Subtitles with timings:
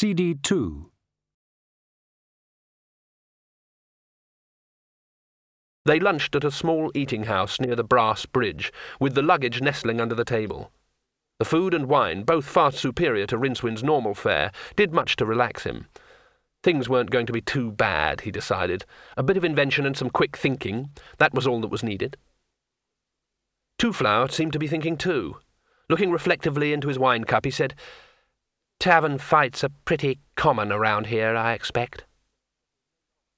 [0.00, 0.90] CD 2.
[5.84, 10.00] They lunched at a small eating house near the Brass Bridge, with the luggage nestling
[10.00, 10.72] under the table.
[11.38, 15.64] The food and wine, both far superior to Rincewind's normal fare, did much to relax
[15.64, 15.86] him.
[16.62, 18.86] Things weren't going to be too bad, he decided.
[19.18, 20.88] A bit of invention and some quick thinking,
[21.18, 22.16] that was all that was needed.
[23.78, 25.36] Two seemed to be thinking too.
[25.90, 27.74] Looking reflectively into his wine cup, he said,
[28.80, 32.04] Tavern fights are pretty common around here, I expect.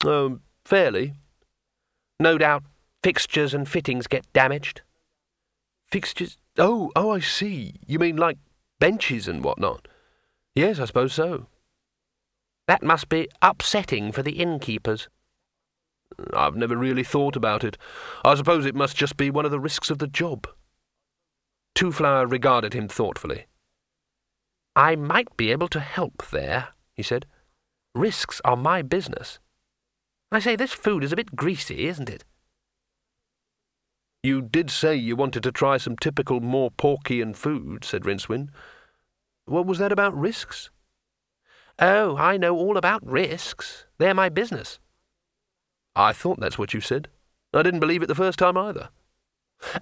[0.05, 1.15] Oh, fairly.
[2.21, 2.63] No doubt
[3.03, 4.83] fixtures and fittings get damaged.
[5.91, 6.39] Fixtures?
[6.57, 7.75] Oh, oh, I see.
[7.87, 8.39] You mean like
[8.79, 9.89] benches and what not?
[10.55, 11.47] Yes, I suppose so.
[12.69, 15.09] That must be upsetting for the innkeepers.
[16.33, 17.77] I've never really thought about it.
[18.25, 20.47] I suppose it must just be one of the risks of the job.
[21.75, 23.47] Twoflower regarded him thoughtfully.
[24.75, 27.27] I might be able to help there, he said.
[27.95, 29.39] Risks are my business.
[30.31, 32.25] I say, this food is a bit greasy, isn't it?
[34.23, 38.49] You did say you wanted to try some typical Morporkian food, said Rincewind.
[39.45, 40.71] What was that about risks?
[41.79, 43.87] Oh, I know all about risks.
[43.99, 44.79] They're my business.
[45.97, 47.09] I thought that's what you said.
[47.53, 48.89] I didn't believe it the first time either.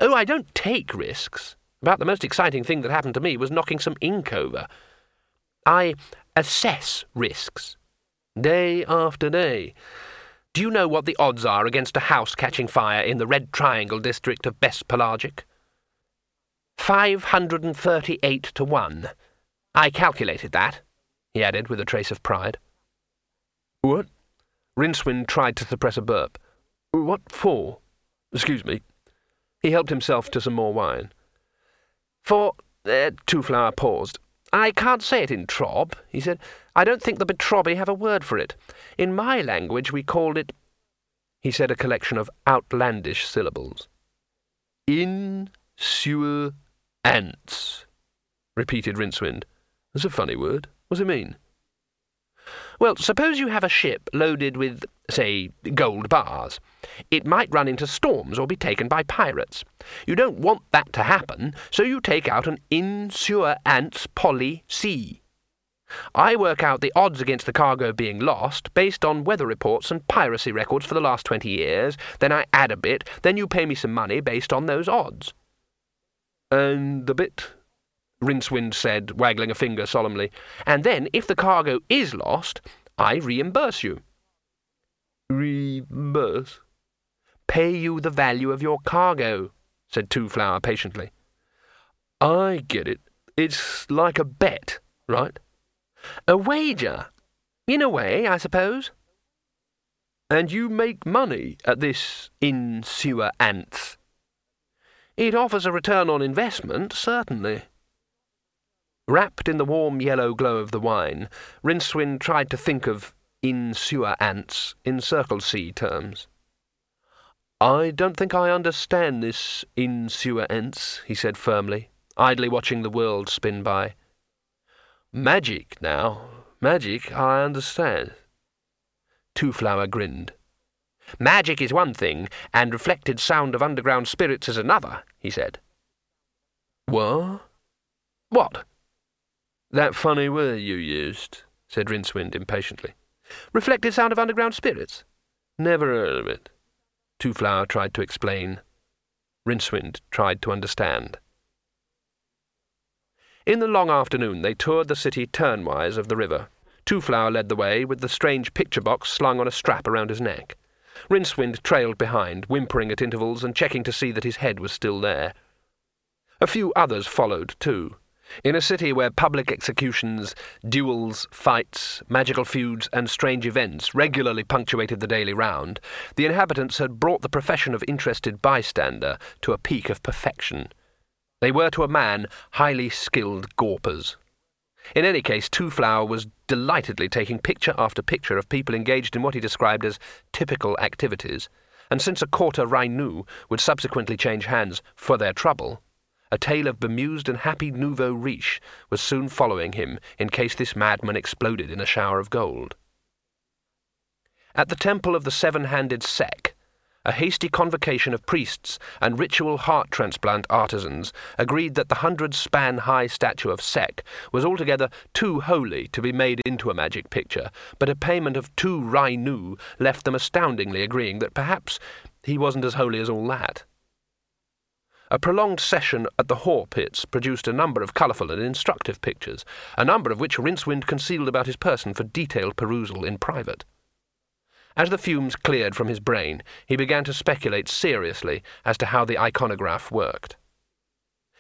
[0.00, 1.56] Oh, I don't take risks.
[1.83, 4.67] About the most exciting thing that happened to me was knocking some ink over.
[5.64, 5.95] I
[6.36, 7.77] assess risks.
[8.39, 9.75] Day after day.
[10.53, 13.53] Do you know what the odds are against a house catching fire in the Red
[13.53, 15.45] Triangle district of Bes Pelargic?
[16.77, 19.08] 538 to 1.
[19.75, 20.81] I calculated that,
[21.34, 22.58] he added with a trace of pride.
[23.83, 24.06] What?
[24.78, 26.39] Rincewind tried to suppress a burp.
[26.92, 27.78] What for?
[28.33, 28.81] Excuse me.
[29.61, 31.12] He helped himself to some more wine.
[32.24, 32.54] For.
[32.84, 34.18] Uh, Twoflower paused.
[34.52, 36.38] I can't say it in Trob, he said.
[36.74, 38.56] I don't think the Betrobi have a word for it.
[38.98, 40.52] In my language we called it.
[41.40, 43.88] He said a collection of outlandish syllables.
[44.86, 46.52] In sewer
[47.05, 47.86] ants,
[48.56, 49.45] repeated Rincewind.
[49.95, 50.68] That's a funny word.
[50.89, 51.36] What's it mean?
[52.80, 56.58] Well, suppose you have a ship loaded with, say, gold bars.
[57.11, 59.64] It might run into storms or be taken by pirates.
[60.07, 65.20] You don't want that to happen, so you take out an insure ants poly C.
[66.14, 70.07] I work out the odds against the cargo being lost based on weather reports and
[70.08, 71.98] piracy records for the last twenty years.
[72.20, 73.07] Then I add a bit.
[73.23, 75.35] Then you pay me some money based on those odds.
[76.51, 77.51] And the bit?
[78.23, 80.31] Rincewind said, waggling a finger solemnly.
[80.67, 82.61] And then, if the cargo is lost,
[82.98, 84.01] I reimburse you.
[85.31, 86.61] Reimburse?
[87.47, 89.53] Pay you the value of your cargo,
[89.89, 91.11] said Twoflower patiently.
[92.20, 93.01] I get it.
[93.36, 95.39] It's like a bet, right?
[96.29, 97.07] A wager.
[97.67, 98.91] In a way, I suppose.
[100.29, 103.97] And you make money at this in sewer ants?
[105.17, 107.63] It offers a return on investment, certainly.
[109.10, 111.28] Wrapped in the warm yellow glow of the wine,
[111.64, 113.12] Rincewind tried to think of
[113.42, 116.28] in sewer ants in Circle Sea terms.
[117.60, 122.88] I don't think I understand this in sewer ants, he said firmly, idly watching the
[122.88, 123.94] world spin by.
[125.12, 126.30] Magic, now.
[126.60, 128.12] Magic, I understand.
[129.34, 130.34] Twoflower grinned.
[131.19, 135.58] Magic is one thing, and reflected sound of underground spirits is another, he said.
[136.87, 137.40] What?
[138.28, 138.66] What?
[139.73, 142.94] That funny word you used, said Rincewind impatiently.
[143.53, 145.05] Reflected sound of underground spirits?
[145.58, 146.50] Never heard of it.
[147.20, 148.61] Twoflower tried to explain.
[149.47, 151.19] Rincewind tried to understand.
[153.47, 156.49] In the long afternoon they toured the city turnwise of the river.
[156.85, 160.20] Twoflower led the way, with the strange picture box slung on a strap around his
[160.20, 160.56] neck.
[161.08, 165.00] Rincewind trailed behind, whimpering at intervals and checking to see that his head was still
[165.00, 165.32] there.
[166.41, 167.97] A few others followed, too.
[168.44, 170.35] In a city where public executions,
[170.69, 175.81] duels, fights, magical feuds, and strange events regularly punctuated the daily round,
[176.16, 180.69] the inhabitants had brought the profession of interested bystander to a peak of perfection.
[181.40, 184.16] They were to a man highly skilled gawpers.
[184.94, 189.34] In any case, Twoflower was delightedly taking picture after picture of people engaged in what
[189.34, 189.99] he described as
[190.32, 191.49] typical activities,
[191.90, 195.82] and since a quarter rhinu would subsequently change hands for their trouble,
[196.30, 200.76] a tale of bemused and happy nouveau riche was soon following him in case this
[200.76, 202.74] madman exploded in a shower of gold.
[204.54, 206.54] At the temple of the seven-handed Sek,
[207.04, 212.78] a hasty convocation of priests and ritual heart transplant artisans agreed that the hundred span
[212.78, 217.50] high statue of Sek was altogether too holy to be made into a magic picture,
[217.78, 221.78] but a payment of two rhinu left them astoundingly agreeing that perhaps
[222.22, 223.64] he wasn't as holy as all that.
[225.12, 229.44] A prolonged session at the Haw Pits produced a number of colourful and instructive pictures,
[229.76, 233.64] a number of which Rincewind concealed about his person for detailed perusal in private.
[234.76, 239.04] As the fumes cleared from his brain, he began to speculate seriously as to how
[239.04, 240.36] the iconograph worked.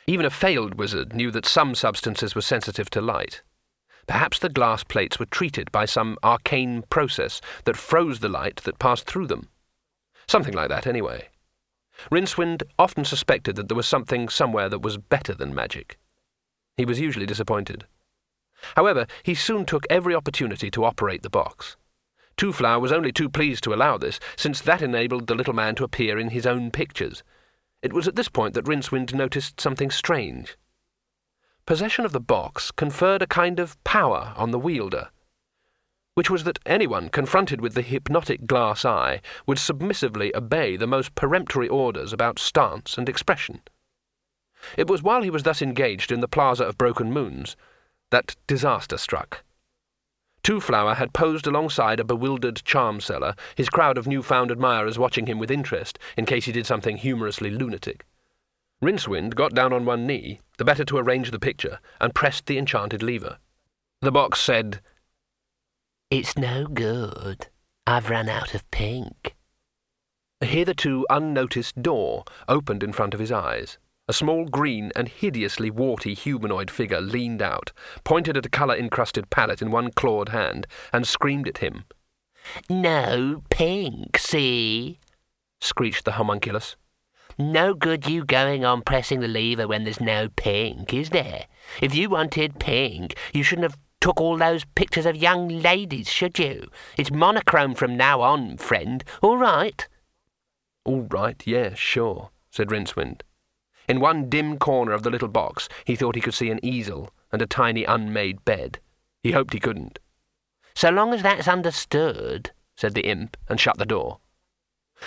[0.08, 3.42] Even a failed wizard knew that some substances were sensitive to light.
[4.08, 8.80] Perhaps the glass plates were treated by some arcane process that froze the light that
[8.80, 9.48] passed through them.
[10.26, 11.28] Something like that, anyway.
[12.10, 15.98] Rincewind often suspected that there was something somewhere that was better than magic.
[16.76, 17.86] He was usually disappointed.
[18.76, 21.76] However, he soon took every opportunity to operate the box.
[22.36, 25.84] Twoflower was only too pleased to allow this, since that enabled the little man to
[25.84, 27.22] appear in his own pictures.
[27.82, 30.56] It was at this point that Rincewind noticed something strange.
[31.66, 35.10] Possession of the box conferred a kind of power on the wielder
[36.20, 41.14] which was that anyone confronted with the hypnotic glass eye would submissively obey the most
[41.14, 43.62] peremptory orders about stance and expression.
[44.76, 47.56] It was while he was thus engaged in the Plaza of Broken Moons
[48.10, 49.44] that disaster struck.
[50.44, 55.38] Twoflower had posed alongside a bewildered charm seller, his crowd of newfound admirers watching him
[55.38, 58.04] with interest in case he did something humorously lunatic.
[58.82, 62.58] Rincewind got down on one knee, the better to arrange the picture, and pressed the
[62.58, 63.38] enchanted lever.
[64.02, 64.82] The box said,
[66.10, 67.46] it's no good.
[67.86, 69.36] I've run out of pink.
[70.40, 73.78] A hitherto unnoticed door opened in front of his eyes.
[74.08, 77.72] A small green and hideously warty humanoid figure leaned out,
[78.02, 81.84] pointed at a colour encrusted palette in one clawed hand, and screamed at him.
[82.68, 84.98] No pink, see?
[85.60, 86.74] screeched the homunculus.
[87.38, 91.46] No good you going on pressing the lever when there's no pink, is there?
[91.80, 96.38] If you wanted pink, you shouldn't have took all those pictures of young ladies, should
[96.38, 96.68] you?
[96.96, 99.04] It's monochrome from now on, friend.
[99.22, 99.86] All right?
[100.84, 103.20] All right, yeah, sure, said Rincewind.
[103.88, 107.10] In one dim corner of the little box, he thought he could see an easel
[107.32, 108.78] and a tiny unmade bed.
[109.22, 109.98] He hoped he couldn't.
[110.74, 114.18] So long as that's understood, said the imp, and shut the door.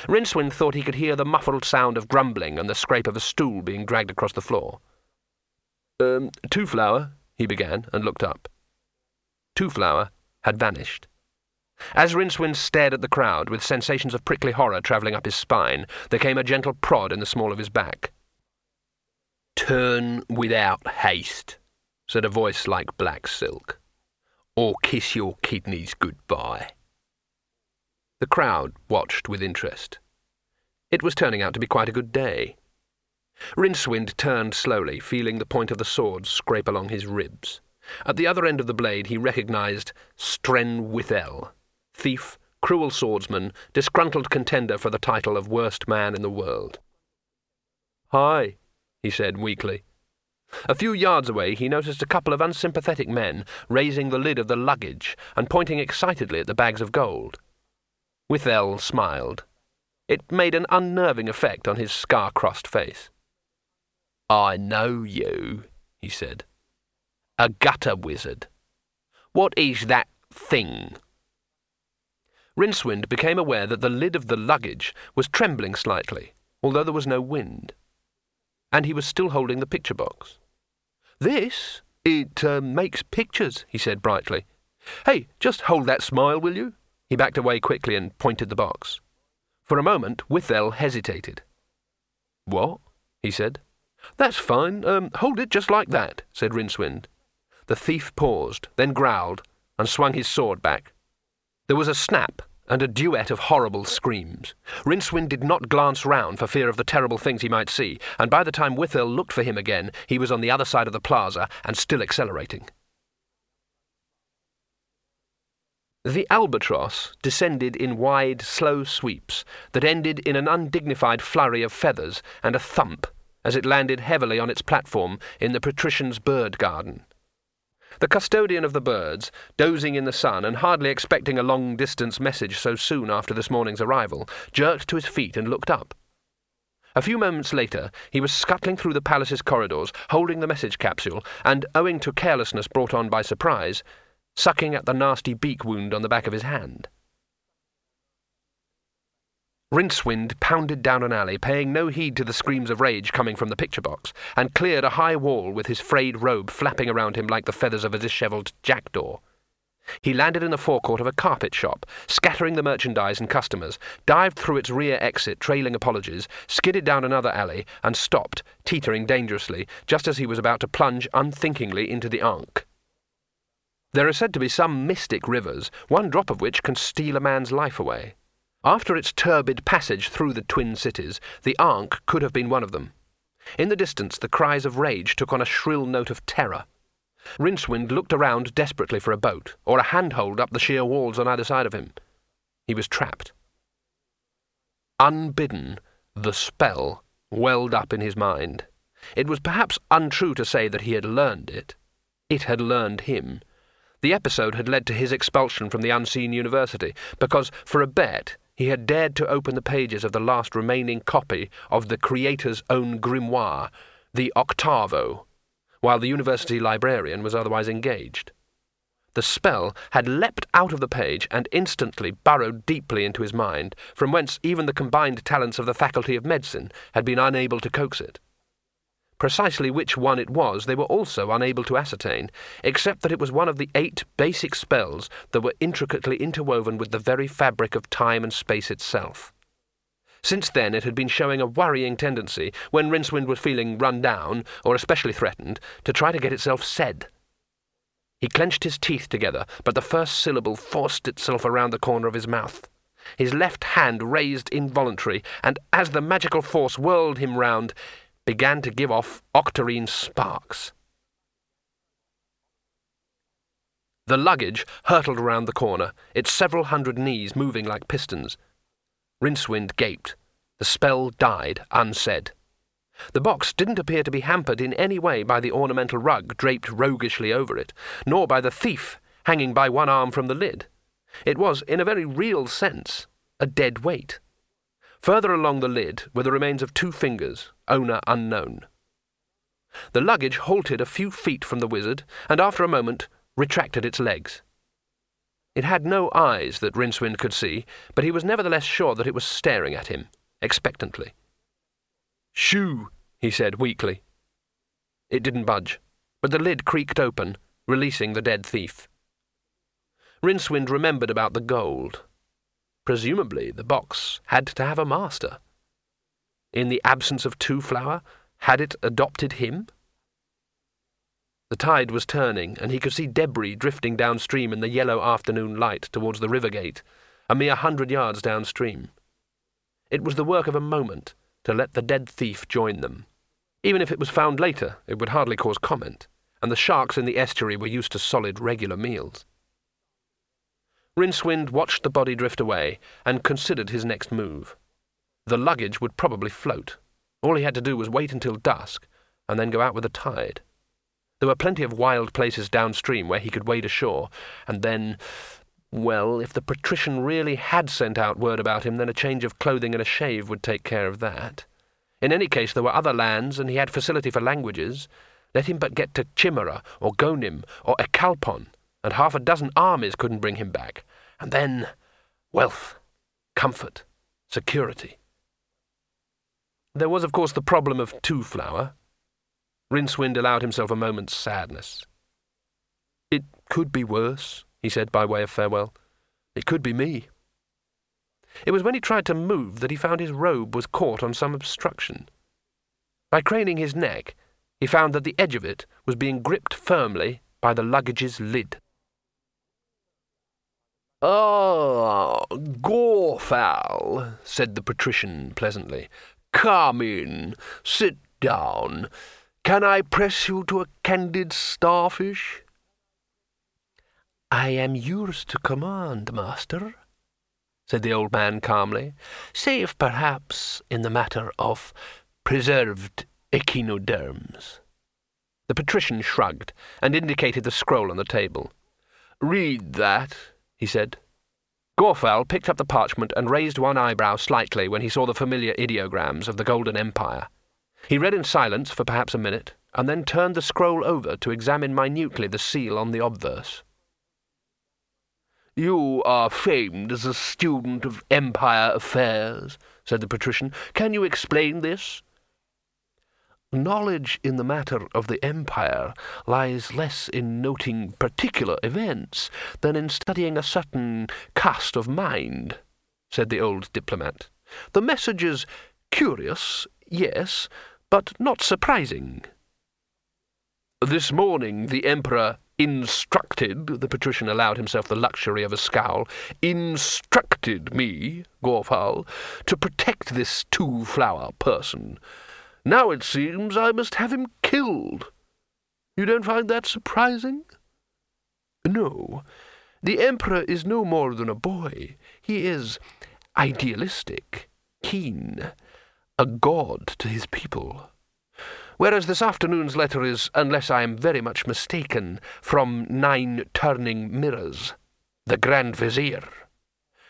[0.07, 3.21] Rincewind thought he could hear the muffled sound of grumbling and the scrape of a
[3.21, 4.79] stool being dragged across the floor.
[5.99, 8.49] Um, Twoflower, he began, and looked up.
[9.55, 10.09] Twoflower
[10.43, 11.07] had vanished.
[11.93, 15.85] As Rincewind stared at the crowd, with sensations of prickly horror travelling up his spine,
[16.09, 18.11] there came a gentle prod in the small of his back.
[19.55, 21.59] Turn without haste,
[22.07, 23.79] said a voice like black silk,
[24.55, 26.71] or kiss your kidneys goodbye.
[28.19, 29.99] The crowd watched with interest.
[30.91, 32.55] It was turning out to be quite a good day.
[33.57, 37.61] Rincewind turned slowly, feeling the point of the sword scrape along his ribs.
[38.05, 41.51] At the other end of the blade he recognized Stren Withel,
[41.93, 46.79] thief, cruel swordsman, disgruntled contender for the title of worst man in the world.
[48.09, 48.57] Hi,
[49.01, 49.83] he said weakly.
[50.69, 54.47] A few yards away he noticed a couple of unsympathetic men raising the lid of
[54.47, 57.39] the luggage and pointing excitedly at the bags of gold.
[58.29, 59.43] Withel smiled.
[60.07, 63.09] It made an unnerving effect on his scar-crossed face.
[64.29, 65.63] I know you,
[66.01, 66.45] he said
[67.37, 68.47] a gutter wizard.
[69.31, 70.95] What is that thing?
[72.57, 77.07] Rincewind became aware that the lid of the luggage was trembling slightly, although there was
[77.07, 77.73] no wind.
[78.71, 80.37] And he was still holding the picture box.
[81.19, 81.81] This?
[82.05, 84.45] It uh, makes pictures, he said brightly.
[85.05, 86.73] Hey, just hold that smile, will you?
[87.09, 88.99] He backed away quickly and pointed the box.
[89.63, 91.41] For a moment, Withel hesitated.
[92.45, 92.79] What?
[93.21, 93.59] he said.
[94.17, 94.83] That's fine.
[94.83, 97.05] Um, hold it just like that, said Rincewind.
[97.67, 99.41] The thief paused, then growled,
[99.77, 100.93] and swung his sword back.
[101.67, 104.55] There was a snap and a duet of horrible screams.
[104.85, 108.31] Rincewind did not glance round for fear of the terrible things he might see, and
[108.31, 110.93] by the time Withel looked for him again, he was on the other side of
[110.93, 112.67] the plaza and still accelerating.
[116.05, 122.21] The albatross descended in wide, slow sweeps that ended in an undignified flurry of feathers
[122.43, 123.07] and a thump
[123.45, 127.05] as it landed heavily on its platform in the patrician's bird garden.
[127.99, 132.19] The custodian of the birds, dozing in the sun and hardly expecting a long distance
[132.19, 135.93] message so soon after this morning's arrival, jerked to his feet and looked up.
[136.95, 141.23] A few moments later, he was scuttling through the palace's corridors, holding the message capsule,
[141.43, 143.83] and, owing to carelessness brought on by surprise,
[144.35, 146.87] sucking at the nasty beak wound on the back of his hand.
[149.73, 153.49] Rincewind pounded down an alley, paying no heed to the screams of rage coming from
[153.49, 157.25] the picture box, and cleared a high wall with his frayed robe flapping around him
[157.25, 159.17] like the feathers of a dishevelled jackdaw.
[160.03, 164.37] He landed in the forecourt of a carpet shop, scattering the merchandise and customers, dived
[164.37, 170.07] through its rear exit, trailing apologies, skidded down another alley, and stopped, teetering dangerously, just
[170.07, 172.67] as he was about to plunge unthinkingly into the Ankh.
[173.93, 177.19] There are said to be some mystic rivers, one drop of which can steal a
[177.19, 178.13] man's life away.
[178.65, 182.71] After its turbid passage through the twin cities, the Ankh could have been one of
[182.71, 182.93] them.
[183.59, 186.63] In the distance, the cries of rage took on a shrill note of terror.
[187.37, 191.27] Rincewind looked around desperately for a boat, or a handhold up the sheer walls on
[191.27, 191.91] either side of him.
[192.65, 193.33] He was trapped.
[194.97, 195.79] Unbidden,
[196.15, 198.65] the spell welled up in his mind.
[199.17, 201.75] It was perhaps untrue to say that he had learned it.
[202.29, 203.41] It had learned him.
[203.99, 208.37] The episode had led to his expulsion from the unseen university, because, for a bet,
[208.55, 212.63] he had dared to open the pages of the last remaining copy of the Creator's
[212.69, 213.69] own grimoire,
[214.13, 215.25] the Octavo,
[215.81, 218.31] while the university librarian was otherwise engaged.
[219.15, 223.75] The spell had leapt out of the page and instantly burrowed deeply into his mind,
[223.93, 227.69] from whence even the combined talents of the Faculty of Medicine had been unable to
[227.69, 228.19] coax it.
[229.19, 232.29] Precisely which one it was they were also unable to ascertain,
[232.63, 236.91] except that it was one of the eight basic spells that were intricately interwoven with
[236.91, 239.33] the very fabric of time and space itself.
[240.23, 244.45] Since then it had been showing a worrying tendency, when Rincewind was feeling run down,
[244.63, 247.07] or especially threatened, to try to get itself said.
[248.21, 252.13] He clenched his teeth together, but the first syllable forced itself around the corner of
[252.13, 252.69] his mouth.
[253.17, 257.73] His left hand raised involuntary, and as the magical force whirled him round,
[258.25, 260.71] began to give off octarine sparks.
[264.05, 268.37] The luggage hurtled around the corner, its several hundred knees moving like pistons.
[269.21, 270.15] Rincewind gaped.
[270.59, 272.31] The spell died unsaid.
[273.13, 276.69] The box didn't appear to be hampered in any way by the ornamental rug draped
[276.69, 277.71] roguishly over it,
[278.05, 280.67] nor by the thief hanging by one arm from the lid.
[281.25, 283.07] It was, in a very real sense,
[283.39, 284.19] a dead weight.
[285.01, 288.65] Further along the lid were the remains of two fingers, owner unknown.
[289.93, 293.99] The luggage halted a few feet from the wizard, and after a moment retracted its
[293.99, 294.41] legs.
[295.55, 297.65] It had no eyes that Rincewind could see,
[297.95, 300.07] but he was nevertheless sure that it was staring at him,
[300.41, 301.13] expectantly.
[302.33, 302.89] Shoo,
[303.19, 304.01] he said weakly.
[305.09, 305.79] It didn't budge,
[306.21, 308.87] but the lid creaked open, releasing the dead thief.
[310.23, 312.03] Rincewind remembered about the gold.
[312.85, 315.39] Presumably the box had to have a master.
[316.53, 318.01] In the absence of Twoflower,
[318.37, 319.67] had it adopted him?
[321.49, 325.57] The tide was turning, and he could see debris drifting downstream in the yellow afternoon
[325.57, 326.83] light towards the river gate,
[327.27, 328.89] a mere hundred yards downstream.
[329.89, 333.05] It was the work of a moment to let the dead thief join them.
[333.63, 336.07] Even if it was found later, it would hardly cause comment,
[336.41, 339.25] and the sharks in the estuary were used to solid, regular meals.
[340.97, 344.55] Rincewind watched the body drift away and considered his next move.
[345.25, 346.77] The luggage would probably float.
[347.21, 348.87] All he had to do was wait until dusk
[349.29, 350.41] and then go out with the tide.
[351.19, 354.09] There were plenty of wild places downstream where he could wade ashore,
[354.47, 354.97] and then,
[355.71, 359.39] well, if the patrician really had sent out word about him, then a change of
[359.39, 361.45] clothing and a shave would take care of that.
[362.01, 364.89] In any case, there were other lands, and he had facility for languages.
[365.33, 368.47] Let him but get to Chimeria, or Gonim, or Ecalpon,
[368.83, 370.83] and half a dozen armies couldn't bring him back.
[371.21, 371.69] And then
[372.33, 372.77] wealth,
[373.35, 373.85] comfort,
[374.29, 374.97] security.
[376.75, 378.73] There was, of course, the problem of Twoflower.
[379.71, 381.85] Rincewind allowed himself a moment's sadness.
[383.11, 385.73] It could be worse, he said by way of farewell.
[386.35, 387.07] It could be me.
[388.45, 391.13] It was when he tried to move that he found his robe was caught on
[391.13, 392.09] some obstruction.
[393.11, 394.15] By craning his neck,
[394.59, 398.57] he found that the edge of it was being gripped firmly by the luggage's lid.
[401.03, 405.89] Ah, Gorfal, said the patrician pleasantly.
[406.33, 408.89] Come in, sit down.
[409.43, 412.41] Can I press you to a candid starfish?
[414.29, 416.75] I am yours to command, master,
[417.67, 418.93] said the old man calmly,
[419.31, 421.73] save perhaps in the matter of
[422.23, 424.59] preserved echinoderms.
[425.47, 428.51] The patrician shrugged and indicated the scroll on the table.
[429.21, 430.17] Read that,
[430.57, 430.97] he said.
[431.79, 435.53] Gorfal picked up the parchment and raised one eyebrow slightly when he saw the familiar
[435.55, 437.27] ideograms of the Golden Empire.
[437.87, 441.31] He read in silence for perhaps a minute, and then turned the scroll over to
[441.31, 443.63] examine minutely the seal on the obverse.
[445.55, 450.51] You are famed as a student of empire affairs, said the patrician.
[450.73, 452.01] Can you explain this?
[453.53, 455.93] Knowledge in the matter of the empire
[456.25, 459.29] lies less in noting particular events
[459.61, 462.57] than in studying a certain cast of mind,
[463.11, 464.29] said the old diplomat.
[464.71, 465.45] The message is
[465.91, 467.47] curious, yes,
[467.91, 469.23] but not surprising.
[470.83, 476.07] This morning the Emperor instructed, the patrician allowed himself the luxury of a scowl,
[476.41, 479.07] instructed me, Gorfal,
[479.45, 481.99] to protect this Twoflower person.
[482.65, 485.11] Now it seems I must have him killed.
[485.97, 487.43] You don't find that surprising?
[488.65, 489.23] No.
[489.81, 491.97] The Emperor is no more than a boy.
[492.21, 492.79] He is
[493.37, 494.49] idealistic,
[494.81, 495.51] keen,
[496.17, 497.89] a god to his people.
[498.77, 504.73] Whereas this afternoon's letter is, unless I am very much mistaken, from Nine Turning Mirrors,
[505.25, 506.23] the Grand Vizier.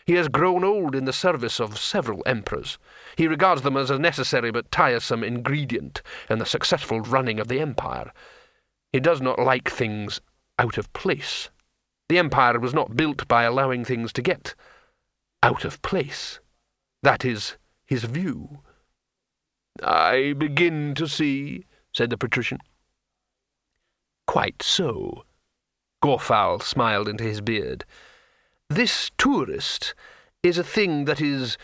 [0.06, 2.78] He has grown old in the service of several emperors.
[3.16, 7.60] He regards them as a necessary but tiresome ingredient in the successful running of the
[7.60, 8.12] empire.
[8.92, 10.20] He does not like things
[10.60, 11.50] out of place.
[12.10, 14.56] The empire was not built by allowing things to get
[15.42, 16.40] out of place.
[17.02, 18.60] That is his view.
[19.82, 22.60] I begin to see, said the patrician.
[24.28, 25.26] Quite so.
[26.04, 27.86] Gorfal smiled into his beard.
[28.70, 29.94] This tourist
[30.42, 31.58] is a thing that is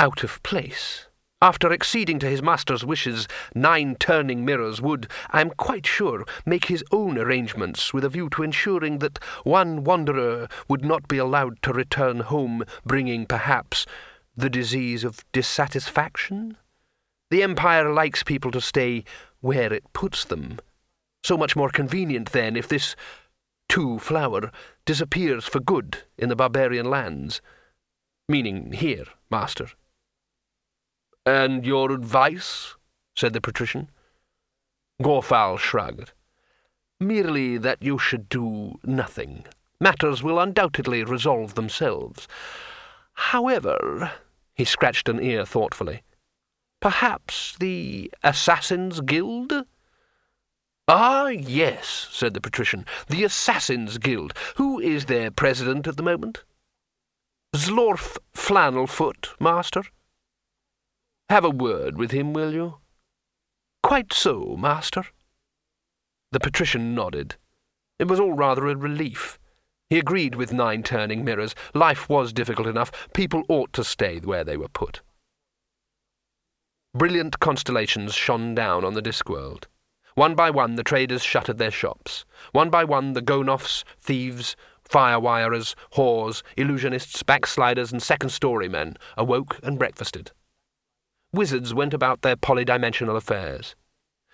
[0.00, 1.06] out of place.
[1.40, 6.66] After acceding to his master's wishes, nine turning mirrors would, I am quite sure, make
[6.66, 11.60] his own arrangements with a view to ensuring that one wanderer would not be allowed
[11.62, 13.86] to return home bringing, perhaps,
[14.36, 16.56] the disease of dissatisfaction.
[17.30, 19.02] The Empire likes people to stay
[19.40, 20.60] where it puts them.
[21.24, 22.94] So much more convenient, then, if this
[23.72, 24.52] Twoflower
[24.84, 27.40] disappears for good in the barbarian lands.
[28.28, 29.68] Meaning here, master.
[31.24, 32.74] And your advice?
[33.16, 33.88] said the patrician.
[35.02, 36.12] Gorfal shrugged.
[37.00, 39.46] Merely that you should do nothing.
[39.80, 42.28] Matters will undoubtedly resolve themselves.
[43.14, 44.12] However,
[44.52, 46.02] he scratched an ear thoughtfully,
[46.82, 49.64] Perhaps the Assassin's Guild?
[50.88, 54.34] Ah, yes, said the patrician, the Assassin's Guild.
[54.56, 56.42] Who is their president at the moment?
[57.54, 59.82] Zlorf Flannelfoot, master.
[61.28, 62.78] Have a word with him, will you?
[63.82, 65.04] Quite so, master.
[66.32, 67.36] The patrician nodded.
[67.98, 69.38] It was all rather a relief.
[69.88, 71.54] He agreed with nine turning mirrors.
[71.74, 72.90] Life was difficult enough.
[73.12, 75.02] People ought to stay where they were put.
[76.94, 79.64] Brilliant constellations shone down on the Discworld.
[80.14, 82.24] One by one the traders shuttered their shops.
[82.52, 84.56] One by one the Gonoffs, thieves,
[84.88, 90.32] firewirers, whores, illusionists, backsliders, and second-story men awoke and breakfasted.
[91.32, 93.74] Wizards went about their polydimensional affairs.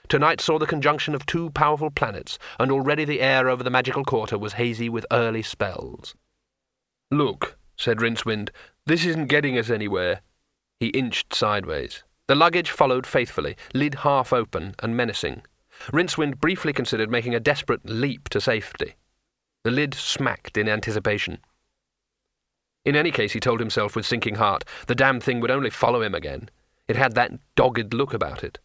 [0.08, 4.04] Tonight saw the conjunction of two powerful planets, and already the air over the magical
[4.04, 6.16] quarter was hazy with early spells.
[7.10, 8.50] Look, said Rincewind,
[8.86, 10.22] this isn't getting us anywhere.
[10.80, 12.02] He inched sideways.
[12.26, 15.42] The luggage followed faithfully, lid half open and menacing.
[15.92, 18.94] Rincewind briefly considered making a desperate leap to safety.
[19.64, 21.38] The lid smacked in anticipation.
[22.84, 26.02] In any case, he told himself with sinking heart, the damned thing would only follow
[26.02, 26.48] him again.
[26.86, 28.58] It had that dogged look about it.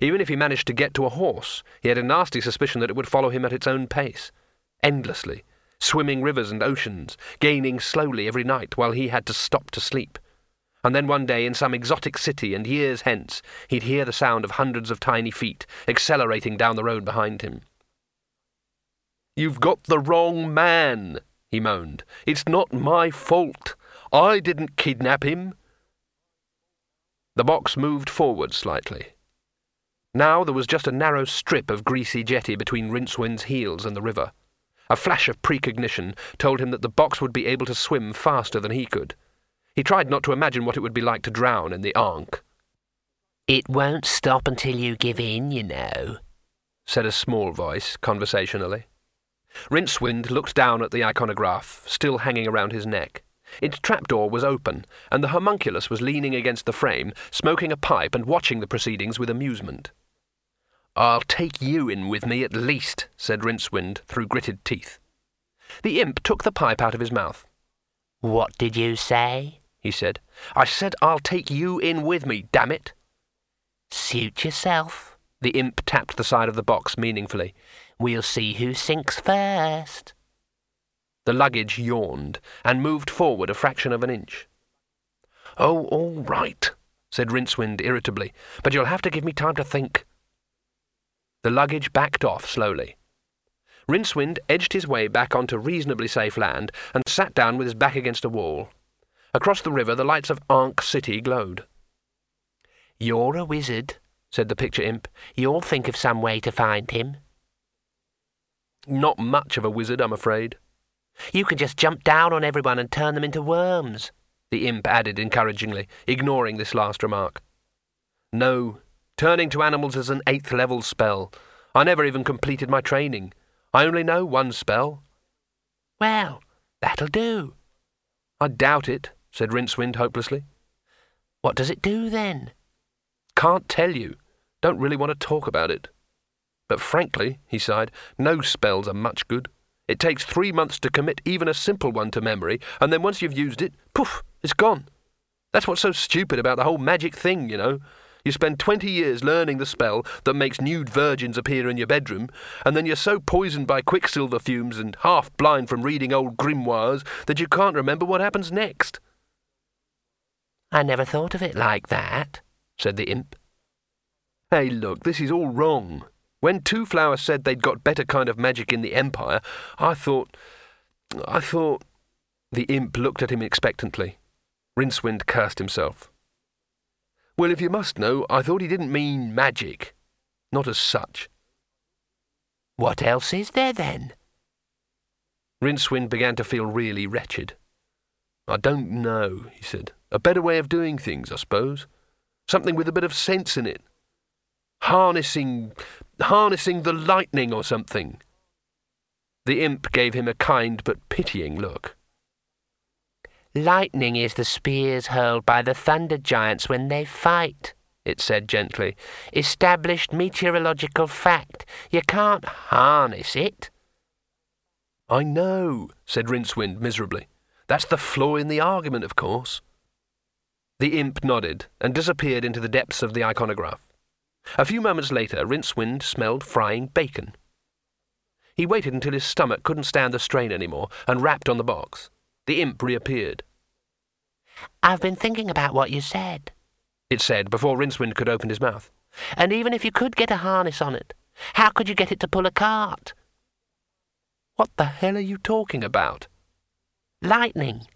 [0.00, 2.90] Even if he managed to get to a horse, he had a nasty suspicion that
[2.90, 4.30] it would follow him at its own pace,
[4.82, 5.44] endlessly,
[5.80, 10.18] swimming rivers and oceans, gaining slowly every night while he had to stop to sleep
[10.88, 14.42] and then one day in some exotic city and years hence he'd hear the sound
[14.42, 17.60] of hundreds of tiny feet accelerating down the road behind him.
[19.36, 21.20] You've got the wrong man,
[21.50, 22.04] he moaned.
[22.24, 23.74] It's not my fault.
[24.14, 25.56] I didn't kidnap him.
[27.36, 29.08] The box moved forward slightly.
[30.14, 34.00] Now there was just a narrow strip of greasy jetty between Rincewind's heels and the
[34.00, 34.32] river.
[34.88, 38.58] A flash of precognition told him that the box would be able to swim faster
[38.58, 39.14] than he could.
[39.78, 42.42] He tried not to imagine what it would be like to drown in the Ankh.
[43.46, 46.16] It won't stop until you give in, you know,
[46.84, 48.86] said a small voice conversationally.
[49.70, 53.22] Rincewind looked down at the iconograph, still hanging around his neck.
[53.62, 58.16] Its trapdoor was open, and the homunculus was leaning against the frame, smoking a pipe
[58.16, 59.92] and watching the proceedings with amusement.
[60.96, 64.98] I'll take you in with me at least, said Rincewind through gritted teeth.
[65.84, 67.46] The imp took the pipe out of his mouth.
[68.20, 69.57] What did you say?
[69.88, 70.20] He said.
[70.54, 72.92] I said I'll take you in with me, damn it.
[73.90, 75.16] Suit yourself.
[75.40, 77.54] The imp tapped the side of the box meaningfully.
[77.98, 80.12] We'll see who sinks first.
[81.24, 84.46] The luggage yawned and moved forward a fraction of an inch.
[85.56, 86.70] Oh, all right,
[87.10, 90.04] said Rincewind irritably, but you'll have to give me time to think.
[91.42, 92.96] The luggage backed off slowly.
[93.88, 97.96] Rincewind edged his way back onto reasonably safe land and sat down with his back
[97.96, 98.68] against a wall.
[99.34, 101.64] Across the river, the lights of Ankh City glowed.
[102.98, 103.96] You're a wizard,
[104.30, 105.06] said the picture imp.
[105.36, 107.18] You'll think of some way to find him.
[108.86, 110.56] Not much of a wizard, I'm afraid.
[111.32, 114.12] You can just jump down on everyone and turn them into worms,
[114.50, 117.42] the imp added encouragingly, ignoring this last remark.
[118.32, 118.78] No,
[119.16, 121.32] turning to animals is an eighth level spell.
[121.74, 123.32] I never even completed my training.
[123.74, 125.02] I only know one spell.
[126.00, 126.42] Well,
[126.80, 127.54] that'll do.
[128.40, 130.42] I doubt it, said Rincewind hopelessly.
[131.42, 132.50] What does it do then?
[133.36, 134.16] Can't tell you.
[134.60, 135.90] Don't really want to talk about it.
[136.68, 139.48] But frankly, he sighed, no spells are much good.
[139.86, 143.22] It takes three months to commit even a simple one to memory, and then once
[143.22, 144.88] you've used it, poof, it's gone.
[145.52, 147.78] That's what's so stupid about the whole magic thing, you know.
[148.24, 152.28] You spend 20 years learning the spell that makes nude virgins appear in your bedroom,
[152.66, 157.06] and then you're so poisoned by quicksilver fumes and half blind from reading old grimoires
[157.26, 158.98] that you can't remember what happens next.
[160.70, 162.40] I never thought of it like that
[162.78, 163.36] said the imp.
[164.50, 166.04] Hey, look, this is all wrong.
[166.40, 169.40] When Two Flowers said they'd got better kind of magic in the Empire,
[169.78, 170.36] I thought.
[171.26, 171.82] I thought.
[172.50, 174.18] The imp looked at him expectantly.
[174.78, 176.10] Rincewind cursed himself.
[177.36, 179.94] Well, if you must know, I thought he didn't mean magic.
[180.50, 181.28] Not as such.
[182.76, 184.14] What else is there, then?
[185.62, 187.54] Rincewind began to feel really wretched.
[188.46, 189.92] I don't know, he said.
[190.10, 191.86] A better way of doing things, I suppose
[192.48, 193.82] something with a bit of sense in it.
[194.82, 195.72] Harnessing,
[196.20, 198.20] harnessing the lightning or something.
[199.44, 201.96] The imp gave him a kind but pitying look.
[203.54, 208.96] Lightning is the spears hurled by the thunder giants when they fight, it said gently.
[209.32, 211.64] Established meteorological fact.
[211.90, 213.70] You can't harness it.
[215.08, 217.28] I know, said Rincewind miserably.
[217.66, 219.62] That's the flaw in the argument, of course.
[220.78, 223.80] The imp nodded and disappeared into the depths of the iconograph.
[224.56, 227.34] A few moments later, Rincewind smelled frying bacon.
[228.54, 231.64] He waited until his stomach couldn't stand the strain any more and rapped on the
[231.64, 232.10] box.
[232.46, 233.42] The imp reappeared.
[234.82, 236.52] I've been thinking about what you said,
[237.10, 238.90] it said before Rincewind could open his mouth.
[239.36, 241.14] And even if you could get a harness on it,
[241.54, 243.14] how could you get it to pull a cart?
[244.56, 246.26] What the hell are you talking about?
[247.22, 247.86] Lightning.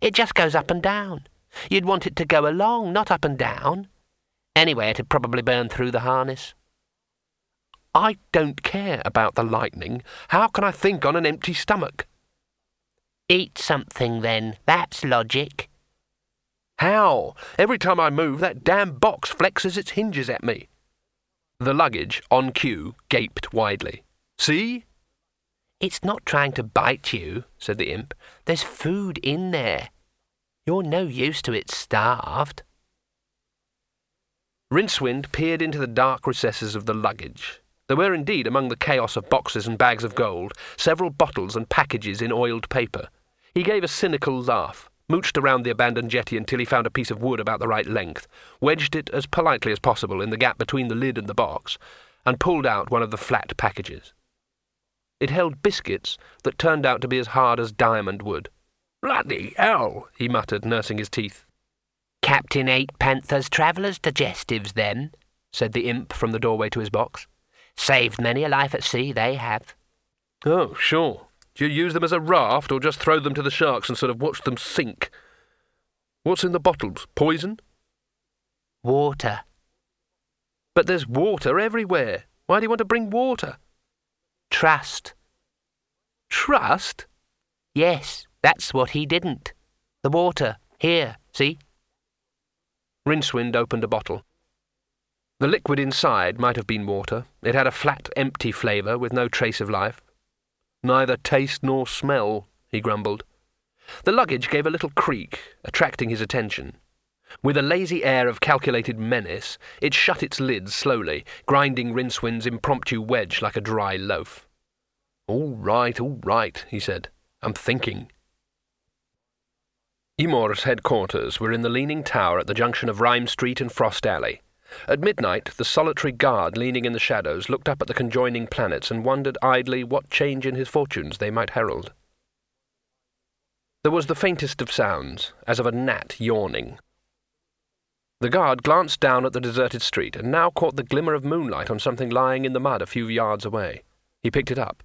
[0.00, 1.26] It just goes up and down.
[1.70, 3.88] You'd want it to go along, not up and down.
[4.54, 6.54] Anyway, it'd probably burn through the harness.
[7.94, 10.02] I don't care about the lightning.
[10.28, 12.06] How can I think on an empty stomach?
[13.28, 14.56] Eat something, then.
[14.66, 15.68] That's logic.
[16.78, 17.34] How?
[17.58, 20.68] Every time I move, that damn box flexes its hinges at me.
[21.58, 24.02] The luggage, on cue, gaped widely.
[24.38, 24.84] See?
[25.78, 28.14] It's not trying to bite you, said the imp.
[28.46, 29.90] There's food in there.
[30.66, 32.62] You're no use to it starved.
[34.72, 37.60] Rincewind peered into the dark recesses of the luggage.
[37.88, 41.68] There were indeed, among the chaos of boxes and bags of gold, several bottles and
[41.68, 43.08] packages in oiled paper.
[43.52, 47.10] He gave a cynical laugh, mooched around the abandoned jetty until he found a piece
[47.10, 48.28] of wood about the right length,
[48.60, 51.78] wedged it as politely as possible in the gap between the lid and the box,
[52.24, 54.14] and pulled out one of the flat packages.
[55.18, 58.50] It held biscuits that turned out to be as hard as diamond wood.
[59.02, 61.44] Bloody hell, he muttered, nursing his teeth.
[62.22, 65.12] Captain Eight Panther's Traveller's Digestives, then,
[65.52, 67.26] said the imp from the doorway to his box.
[67.76, 69.74] Saved many a life at sea, they have.
[70.44, 71.28] Oh, sure.
[71.54, 73.96] Do you use them as a raft, or just throw them to the sharks and
[73.96, 75.10] sort of watch them sink?
[76.22, 77.06] What's in the bottles?
[77.14, 77.58] Poison?
[78.82, 79.40] Water.
[80.74, 82.24] But there's water everywhere.
[82.46, 83.56] Why do you want to bring water?
[84.50, 85.14] Trust.
[86.28, 87.06] Trust?
[87.74, 89.52] Yes, that's what he didn't.
[90.02, 90.56] The water.
[90.78, 91.58] Here, see?
[93.06, 94.24] Rincewind opened a bottle.
[95.40, 97.24] The liquid inside might have been water.
[97.42, 100.02] It had a flat, empty flavour with no trace of life.
[100.82, 103.24] Neither taste nor smell, he grumbled.
[104.04, 106.76] The luggage gave a little creak, attracting his attention.
[107.42, 113.00] With a lazy air of calculated menace, it shut its lids slowly, grinding Rincewind's impromptu
[113.00, 114.46] wedge like a dry loaf.
[115.26, 117.08] All right, all right, he said.
[117.42, 118.10] I'm thinking.
[120.20, 124.06] Ymor's headquarters were in the leaning tower at the junction of Rime Street and Frost
[124.06, 124.42] Alley.
[124.86, 128.90] At midnight, the solitary guard leaning in the shadows looked up at the conjoining planets
[128.90, 131.94] and wondered idly what change in his fortunes they might herald.
[133.82, 136.78] There was the faintest of sounds, as of a gnat yawning.
[138.20, 141.70] The guard glanced down at the deserted street and now caught the glimmer of moonlight
[141.70, 143.84] on something lying in the mud a few yards away.
[144.22, 144.82] He picked it up.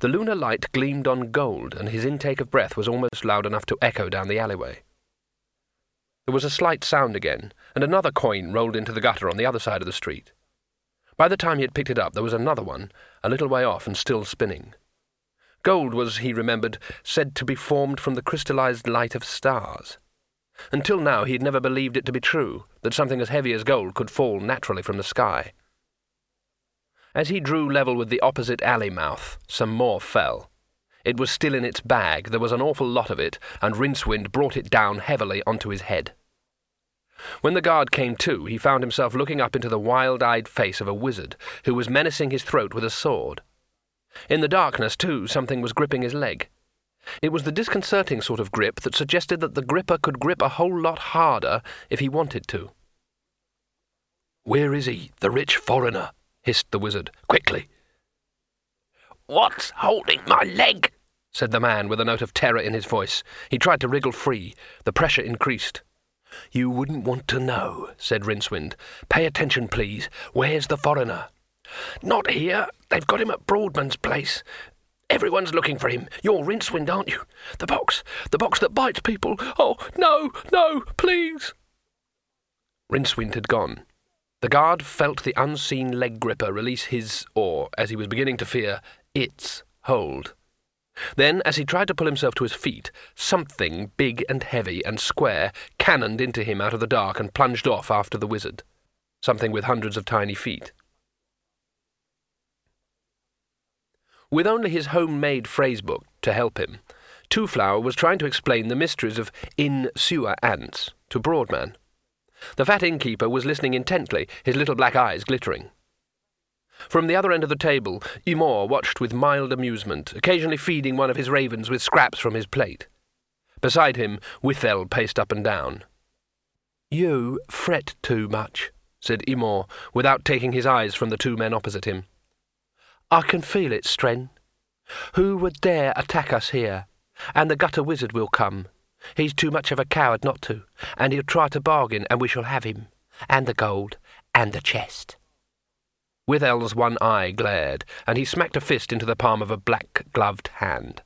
[0.00, 3.66] The lunar light gleamed on gold, and his intake of breath was almost loud enough
[3.66, 4.82] to echo down the alleyway.
[6.26, 9.46] There was a slight sound again, and another coin rolled into the gutter on the
[9.46, 10.32] other side of the street.
[11.16, 13.64] By the time he had picked it up, there was another one, a little way
[13.64, 14.74] off and still spinning.
[15.62, 19.98] Gold was, he remembered, said to be formed from the crystallized light of stars.
[20.72, 23.64] Until now he had never believed it to be true, that something as heavy as
[23.64, 25.52] gold could fall naturally from the sky.
[27.14, 30.50] As he drew level with the opposite alley mouth, some more fell.
[31.04, 34.30] It was still in its bag, there was an awful lot of it, and Rincewind
[34.30, 36.12] brought it down heavily onto his head.
[37.40, 40.88] When the guard came to, he found himself looking up into the wild-eyed face of
[40.88, 43.42] a wizard, who was menacing his throat with a sword.
[44.28, 46.48] In the darkness, too, something was gripping his leg.
[47.22, 50.50] It was the disconcerting sort of grip that suggested that the gripper could grip a
[50.50, 52.70] whole lot harder if he wanted to.
[54.44, 56.10] Where is he, the rich foreigner?
[56.42, 57.10] Hissed the wizard.
[57.28, 57.68] Quickly!
[59.26, 60.92] What's holding my leg?
[61.32, 63.22] said the man with a note of terror in his voice.
[63.48, 64.54] He tried to wriggle free.
[64.84, 65.82] The pressure increased.
[66.50, 68.74] You wouldn't want to know, said Rincewind.
[69.08, 70.08] Pay attention, please.
[70.32, 71.28] Where's the foreigner?
[72.02, 72.66] Not here.
[72.88, 74.42] They've got him at Broadman's place.
[75.08, 76.08] Everyone's looking for him.
[76.22, 77.22] You're Rincewind, aren't you?
[77.58, 78.04] The box.
[78.30, 79.36] The box that bites people.
[79.58, 81.52] Oh, no, no, please.
[82.90, 83.84] Rincewind had gone.
[84.40, 88.46] The guard felt the unseen leg gripper release his, or, as he was beginning to
[88.46, 88.80] fear,
[89.14, 90.34] its hold.
[91.16, 94.98] Then, as he tried to pull himself to his feet, something big and heavy and
[94.98, 98.62] square cannoned into him out of the dark and plunged off after the wizard.
[99.22, 100.72] Something with hundreds of tiny feet.
[104.30, 106.78] With only his home-made phrasebook to help him,
[107.28, 111.76] Twoflower was trying to explain the mysteries of in-sewer ants to Broadman.
[112.56, 115.70] The fat innkeeper was listening intently, his little black eyes glittering.
[116.88, 121.10] From the other end of the table, Ymor watched with mild amusement, occasionally feeding one
[121.10, 122.86] of his ravens with scraps from his plate.
[123.60, 125.84] Beside him, Withel paced up and down.
[126.90, 131.84] You fret too much, said Ymor, without taking his eyes from the two men opposite
[131.84, 132.04] him.
[133.10, 134.30] I can feel it, Stren.
[135.14, 136.86] Who would dare attack us here?
[137.34, 138.66] And the gutter wizard will come.
[139.16, 140.62] He's too much of a coward not to,
[140.96, 142.88] and he'll try to bargain, and we shall have him,
[143.28, 143.96] and the gold,
[144.34, 145.16] and the chest.
[146.28, 150.48] Withel's one eye glared, and he smacked a fist into the palm of a black-gloved
[150.54, 151.02] hand.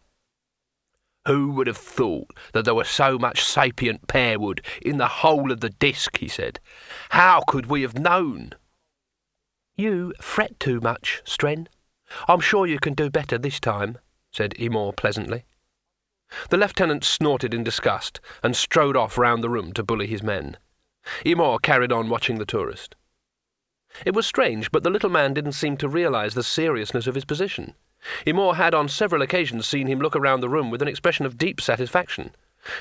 [1.26, 5.60] Who would have thought that there was so much sapient pearwood in the whole of
[5.60, 6.60] the disk, he said.
[7.10, 8.52] How could we have known?
[9.76, 11.68] You fret too much, Stren.
[12.28, 13.96] I'm sure you can do better this time,
[14.30, 15.44] said Ymor pleasantly.
[16.50, 20.56] The lieutenant snorted in disgust and strode off round the room to bully his men.
[21.24, 22.96] Ymor carried on watching the tourist.
[24.04, 27.24] It was strange, but the little man didn't seem to realize the seriousness of his
[27.24, 27.74] position.
[28.26, 31.38] Ymor had on several occasions seen him look around the room with an expression of
[31.38, 32.34] deep satisfaction.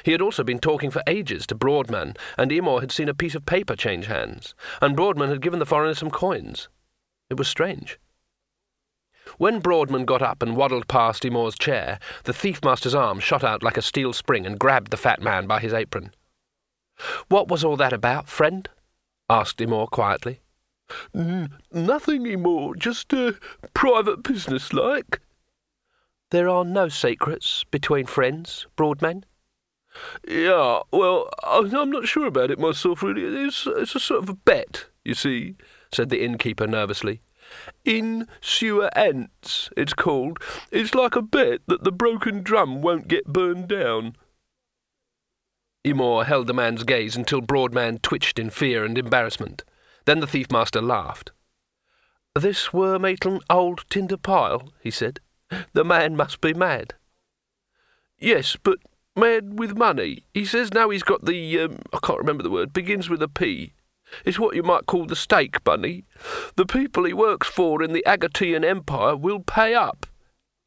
[0.04, 3.36] He had also been talking for ages to Broadman, and Ymor had seen a piece
[3.36, 6.70] of paper change hands, and Broadman had given the foreigner some coins.
[7.30, 8.00] It was strange.
[9.38, 13.78] When Broadman got up and waddled past Ymor's chair, the thief-master's arm shot out like
[13.78, 16.12] a steel spring and grabbed the fat man by his apron.
[17.28, 18.70] What was all that about, friend?
[19.30, 20.42] asked Ymor quietly.
[21.14, 23.34] nothing, Imor, just uh,
[23.74, 25.20] private business like.
[26.32, 29.26] There are no secrets between friends, Broadman?
[30.28, 33.46] Yeah, well, I'm not sure about it myself, really.
[33.48, 35.56] It's, it's a sort of a bet, you see,
[35.94, 37.22] said the innkeeper nervously.
[37.86, 40.40] In sewer ants, it's called.
[40.72, 44.16] It's like a bet that the broken drum won't get burned down.
[45.86, 49.64] Ymor held the man's gaze until Broadman twitched in fear and embarrassment.
[50.06, 51.32] Then the thief-master laughed.
[52.36, 55.20] This worm-eaten old tinder pile, he said.
[55.74, 56.96] The man must be mad.
[58.18, 58.80] Yes, but
[59.16, 60.24] mad with money.
[60.34, 63.28] He says now he's got the, um, I can't remember the word, begins with a
[63.28, 63.74] P.
[64.26, 66.06] It's what you might call the stake bunny.
[66.56, 70.06] The people he works for in the Agatean Empire will pay up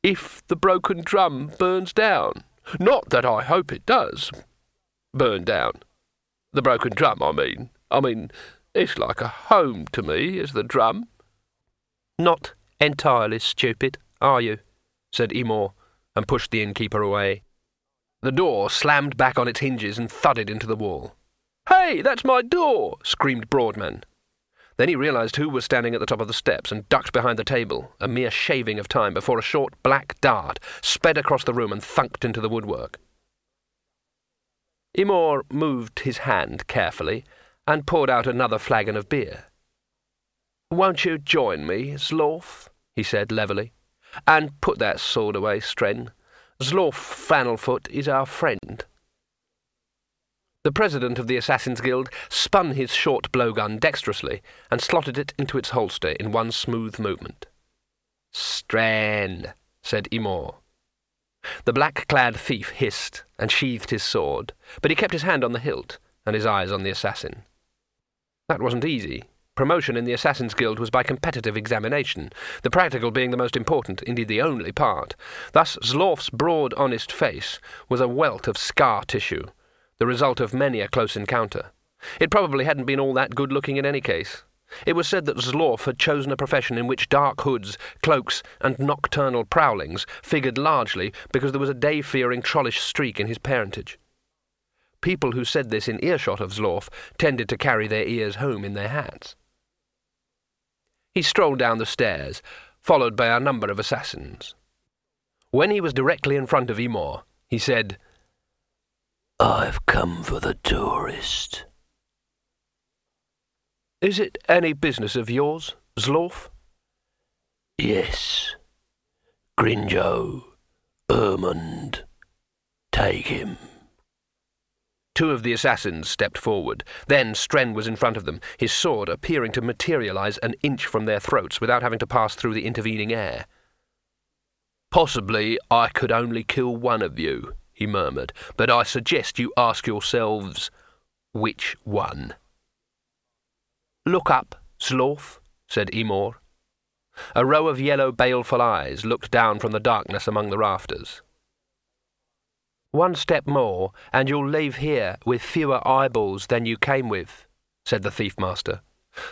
[0.02, 2.44] if the broken drum burns down.
[2.78, 4.30] Not that I hope it does
[5.12, 5.72] burn down.
[6.52, 7.70] The broken drum, I mean.
[7.90, 8.30] I mean,
[8.74, 11.08] it's like a home to me, is the drum.
[12.18, 14.58] Not entirely stupid, are you?
[15.12, 15.72] said Ymor,
[16.14, 17.42] and pushed the innkeeper away.
[18.22, 21.14] The door slammed back on its hinges and thudded into the wall.
[21.68, 22.98] Hey, that's my door!
[23.02, 24.04] screamed Broadman.
[24.76, 27.38] Then he realized who was standing at the top of the steps and ducked behind
[27.38, 31.54] the table, a mere shaving of time before a short black dart sped across the
[31.54, 32.98] room and thunked into the woodwork.
[34.96, 37.24] Ymor moved his hand carefully
[37.66, 39.44] and poured out another flagon of beer.
[40.70, 42.68] Won't you join me, Zlorf?
[42.94, 43.72] he said levelly.
[44.26, 46.08] And put that sword away, Stren.
[46.60, 48.84] Zlorf Flannelfoot is our friend.
[50.66, 55.58] The president of the Assassin's Guild spun his short blowgun dexterously and slotted it into
[55.58, 57.46] its holster in one smooth movement.
[58.34, 60.56] Stren, said Ymor.
[61.66, 65.60] The black-clad thief hissed and sheathed his sword, but he kept his hand on the
[65.60, 67.44] hilt and his eyes on the assassin.
[68.48, 69.22] That wasn't easy.
[69.54, 74.02] Promotion in the Assassin's Guild was by competitive examination, the practical being the most important,
[74.02, 75.14] indeed the only part.
[75.52, 79.44] Thus Zlorf's broad, honest face was a welt of scar tissue,
[79.98, 81.72] the result of many a close encounter.
[82.20, 84.44] It probably hadn't been all that good looking in any case.
[84.84, 88.78] It was said that Zlorf had chosen a profession in which dark hoods, cloaks, and
[88.78, 93.98] nocturnal prowlings figured largely because there was a day-fearing trollish streak in his parentage.
[95.00, 98.74] People who said this in earshot of Zlorf tended to carry their ears home in
[98.74, 99.36] their hats.
[101.14, 102.42] He strolled down the stairs,
[102.80, 104.54] followed by a number of assassins.
[105.50, 107.98] When he was directly in front of Ymor, he said,
[109.38, 111.66] I've come for the tourist.
[114.00, 116.48] Is it any business of yours, Zlorf?
[117.76, 118.56] Yes.
[119.58, 120.42] Grinjo,
[121.10, 122.04] Ermund.
[122.92, 123.58] Take him.
[125.14, 126.82] Two of the assassins stepped forward.
[127.06, 131.04] Then Stren was in front of them, his sword appearing to materialize an inch from
[131.04, 133.44] their throats without having to pass through the intervening air.
[134.90, 139.86] Possibly I could only kill one of you, he murmured, but I suggest you ask
[139.86, 140.70] yourselves
[141.32, 142.34] which one.
[144.06, 146.36] Look up, Zlorf, said Ymor.
[147.34, 151.20] A row of yellow, baleful eyes looked down from the darkness among the rafters.
[152.92, 157.44] One step more, and you'll leave here with fewer eyeballs than you came with,
[157.84, 158.80] said the thief master.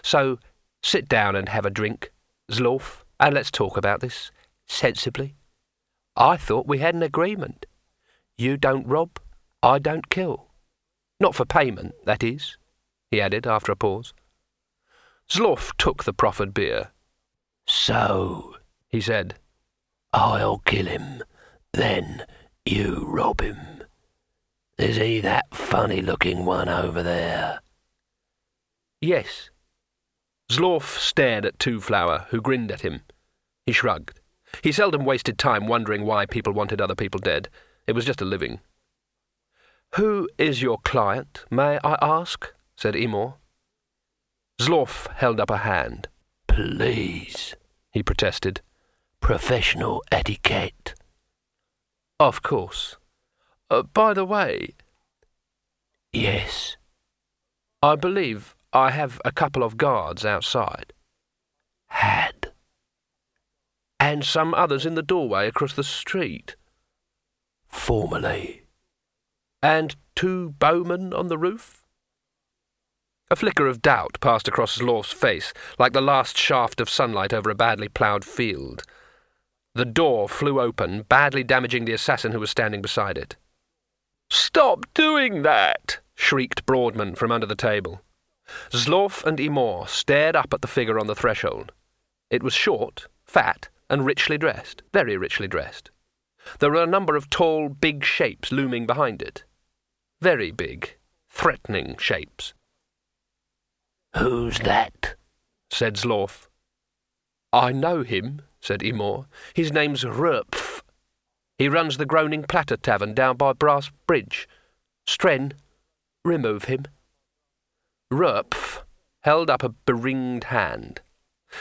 [0.03, 0.39] So
[0.83, 2.13] sit down and have a drink,
[2.53, 4.31] Zlorf, and let's talk about this
[4.67, 5.35] sensibly.
[6.15, 7.65] I thought we had an agreement.
[8.37, 9.18] You don't rob,
[9.62, 10.47] I don't kill.
[11.20, 12.57] Not for payment, that is,
[13.11, 14.12] he added after a pause.
[15.31, 16.90] Zlorf took the proffered beer.
[17.66, 18.57] So,
[18.88, 19.37] he said,
[20.12, 21.23] I'll kill him,
[21.73, 22.27] then
[22.66, 23.85] you rob him.
[24.79, 27.61] Is he that funny-looking one over there?
[29.01, 29.51] Yes.
[30.51, 33.03] Zlorf stared at Twoflower, who grinned at him.
[33.66, 34.20] He shrugged.
[34.62, 37.49] He seldom wasted time wondering why people wanted other people dead.
[37.87, 38.61] It was just a living.
[39.94, 42.53] Who is your client, may I ask?
[42.77, 43.35] said Ymor.
[44.61, 46.09] Zlorf held up a hand.
[46.47, 47.55] Please,
[47.92, 48.61] he protested.
[49.20, 50.94] Professional etiquette.
[52.18, 52.97] Of course.
[53.70, 54.75] Uh, by the way...
[56.12, 56.77] Yes.
[57.83, 60.92] I believe I have a couple of guards outside.
[61.88, 62.53] Had.
[63.99, 66.57] And some others in the doorway across the street.
[67.75, 68.63] Formerly.
[69.63, 71.85] And two bowmen on the roof?
[73.31, 77.51] A flicker of doubt passed across Zlorf's face, like the last shaft of sunlight over
[77.51, 78.85] a badly ploughed field.
[79.75, 83.37] The door flew open, badly damaging the assassin who was standing beside it.
[84.31, 85.99] Stop doing that!
[86.15, 88.01] shrieked Broadman from under the table.
[88.71, 91.73] Zlorf and Ymor stared up at the figure on the threshold.
[92.31, 95.91] It was short, fat, and richly dressed, very richly dressed.
[96.59, 99.45] There were a number of tall, big shapes looming behind it.
[100.21, 100.97] Very big,
[101.29, 102.55] threatening shapes.
[104.17, 105.17] Who's that?
[105.71, 106.49] said Zlorf.
[107.53, 109.27] I know him, said Ymor.
[109.55, 110.83] His name's Rerpf.
[111.59, 114.49] He runs the Groaning Platter Tavern down by Brass Bridge.
[115.07, 115.53] Stren,
[116.25, 116.85] remove him.
[118.13, 118.83] Rerpf
[119.23, 121.01] held up a beringed hand.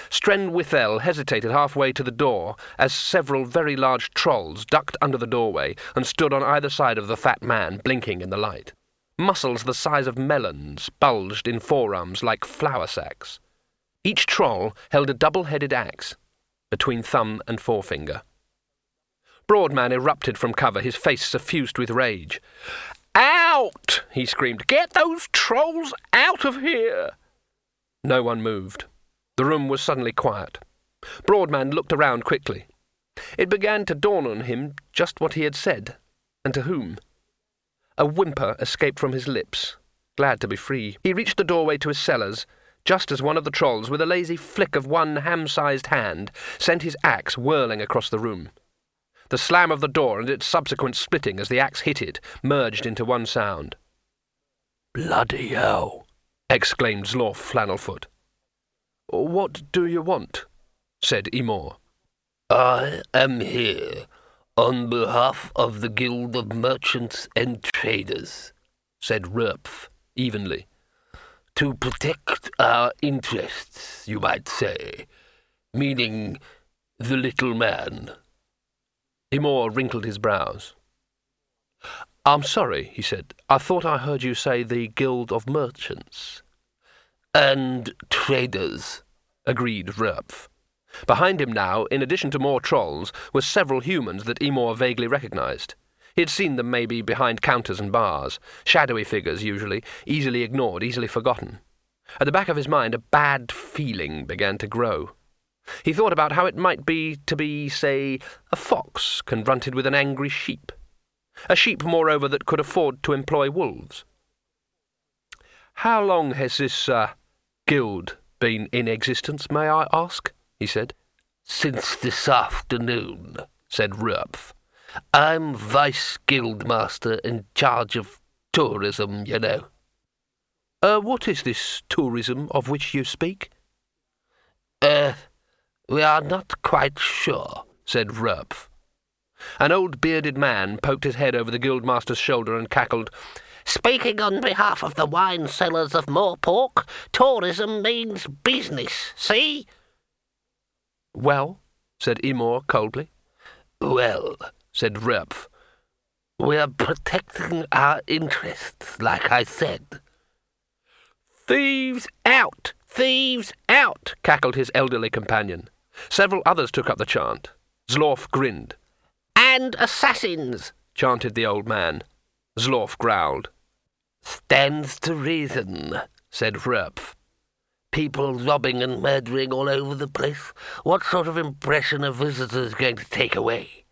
[0.10, 5.28] Stren Withel hesitated halfway to the door as several very large trolls ducked under the
[5.28, 8.74] doorway and stood on either side of the fat man, blinking in the light.
[9.18, 13.40] Muscles the size of melons bulged in forearms like flour sacks.
[14.04, 16.16] Each troll held a double-headed axe
[16.72, 18.24] between thumb and forefinger.
[19.48, 22.42] Broadman erupted from cover, his face suffused with rage.
[23.14, 24.04] Out!
[24.12, 24.66] he screamed.
[24.68, 27.12] Get those trolls out of here!
[28.04, 28.86] No one moved.
[29.36, 30.60] The room was suddenly quiet.
[31.26, 32.68] Broadman looked around quickly.
[33.38, 35.98] It began to dawn on him just what he had said,
[36.46, 36.98] and to whom.
[37.98, 39.78] A whimper escaped from his lips.
[40.18, 42.46] Glad to be free, he reached the doorway to his cellars,
[42.86, 46.84] just as one of the trolls, with a lazy flick of one ham-sized hand, sent
[46.84, 48.50] his axe whirling across the room.
[49.30, 52.86] The slam of the door and its subsequent splitting as the axe hit it merged
[52.86, 53.76] into one sound.
[54.94, 56.06] Bloody hell!
[56.50, 58.06] exclaimed Zlorf Flannelfoot.
[59.14, 60.46] What do you want?
[61.04, 61.78] said Ymor.
[62.50, 64.08] I am here
[64.58, 68.54] on behalf of the Guild of Merchants and Traders,
[69.02, 70.66] said Rerpf evenly.
[71.58, 75.06] To protect our interests, you might say,
[75.74, 76.38] meaning
[76.98, 78.12] the little man.
[79.32, 80.76] Ymor wrinkled his brows.
[82.26, 83.34] I'm sorry, he said.
[83.50, 86.43] I thought I heard you say the Guild of Merchants.
[87.34, 89.02] And traders,
[89.48, 90.48] agreed Rerpf.
[91.08, 95.74] Behind him now, in addition to more trolls, were several humans that Ymor vaguely recognized.
[96.16, 101.08] He had seen them maybe behind counters and bars, shadowy figures usually, easily ignored, easily
[101.08, 101.60] forgotten.
[102.20, 105.12] At the back of his mind, a bad feeling began to grow.
[105.84, 108.20] He thought about how it might be to be, say,
[108.52, 110.72] a fox confronted with an angry sheep.
[111.50, 114.06] A sheep, moreover, that could afford to employ wolves.
[115.78, 117.14] How long has this, uh,
[117.66, 120.32] guild been in existence, may I ask?
[120.60, 120.94] he said.
[121.44, 123.38] Since this afternoon,
[123.68, 124.54] said Rerpf.
[125.14, 128.20] I'm Vice Guildmaster in charge of
[128.52, 129.66] tourism, you know.
[130.82, 133.50] Uh, what is this tourism of which you speak?
[134.82, 135.14] Uh,
[135.90, 138.68] we are not quite sure, said Rerpf.
[139.60, 143.10] An old bearded man poked his head over the guildmaster's shoulder and cackled,
[143.66, 149.68] Speaking on behalf of the wine sellers of Morpork, tourism means business, see?
[151.14, 151.60] Well,
[152.00, 153.10] said Ymor coldly.
[153.80, 154.38] Well,
[154.72, 155.48] said Rerpf,
[156.40, 160.02] we are protecting our interests, like I said.
[161.48, 162.74] Thieves out!
[162.88, 164.16] Thieves out!
[164.24, 165.70] cackled his elderly companion.
[166.10, 167.52] Several others took up the chant.
[167.90, 168.76] Zlorf grinned.
[169.36, 172.04] And assassins, chanted the old man.
[172.58, 173.50] Zlorf growled.
[174.24, 176.00] Stands to reason,
[176.30, 177.14] said Rerpf.
[177.92, 180.54] People robbing and murdering all over the place.
[180.84, 183.84] What sort of impression are visitors going to take away?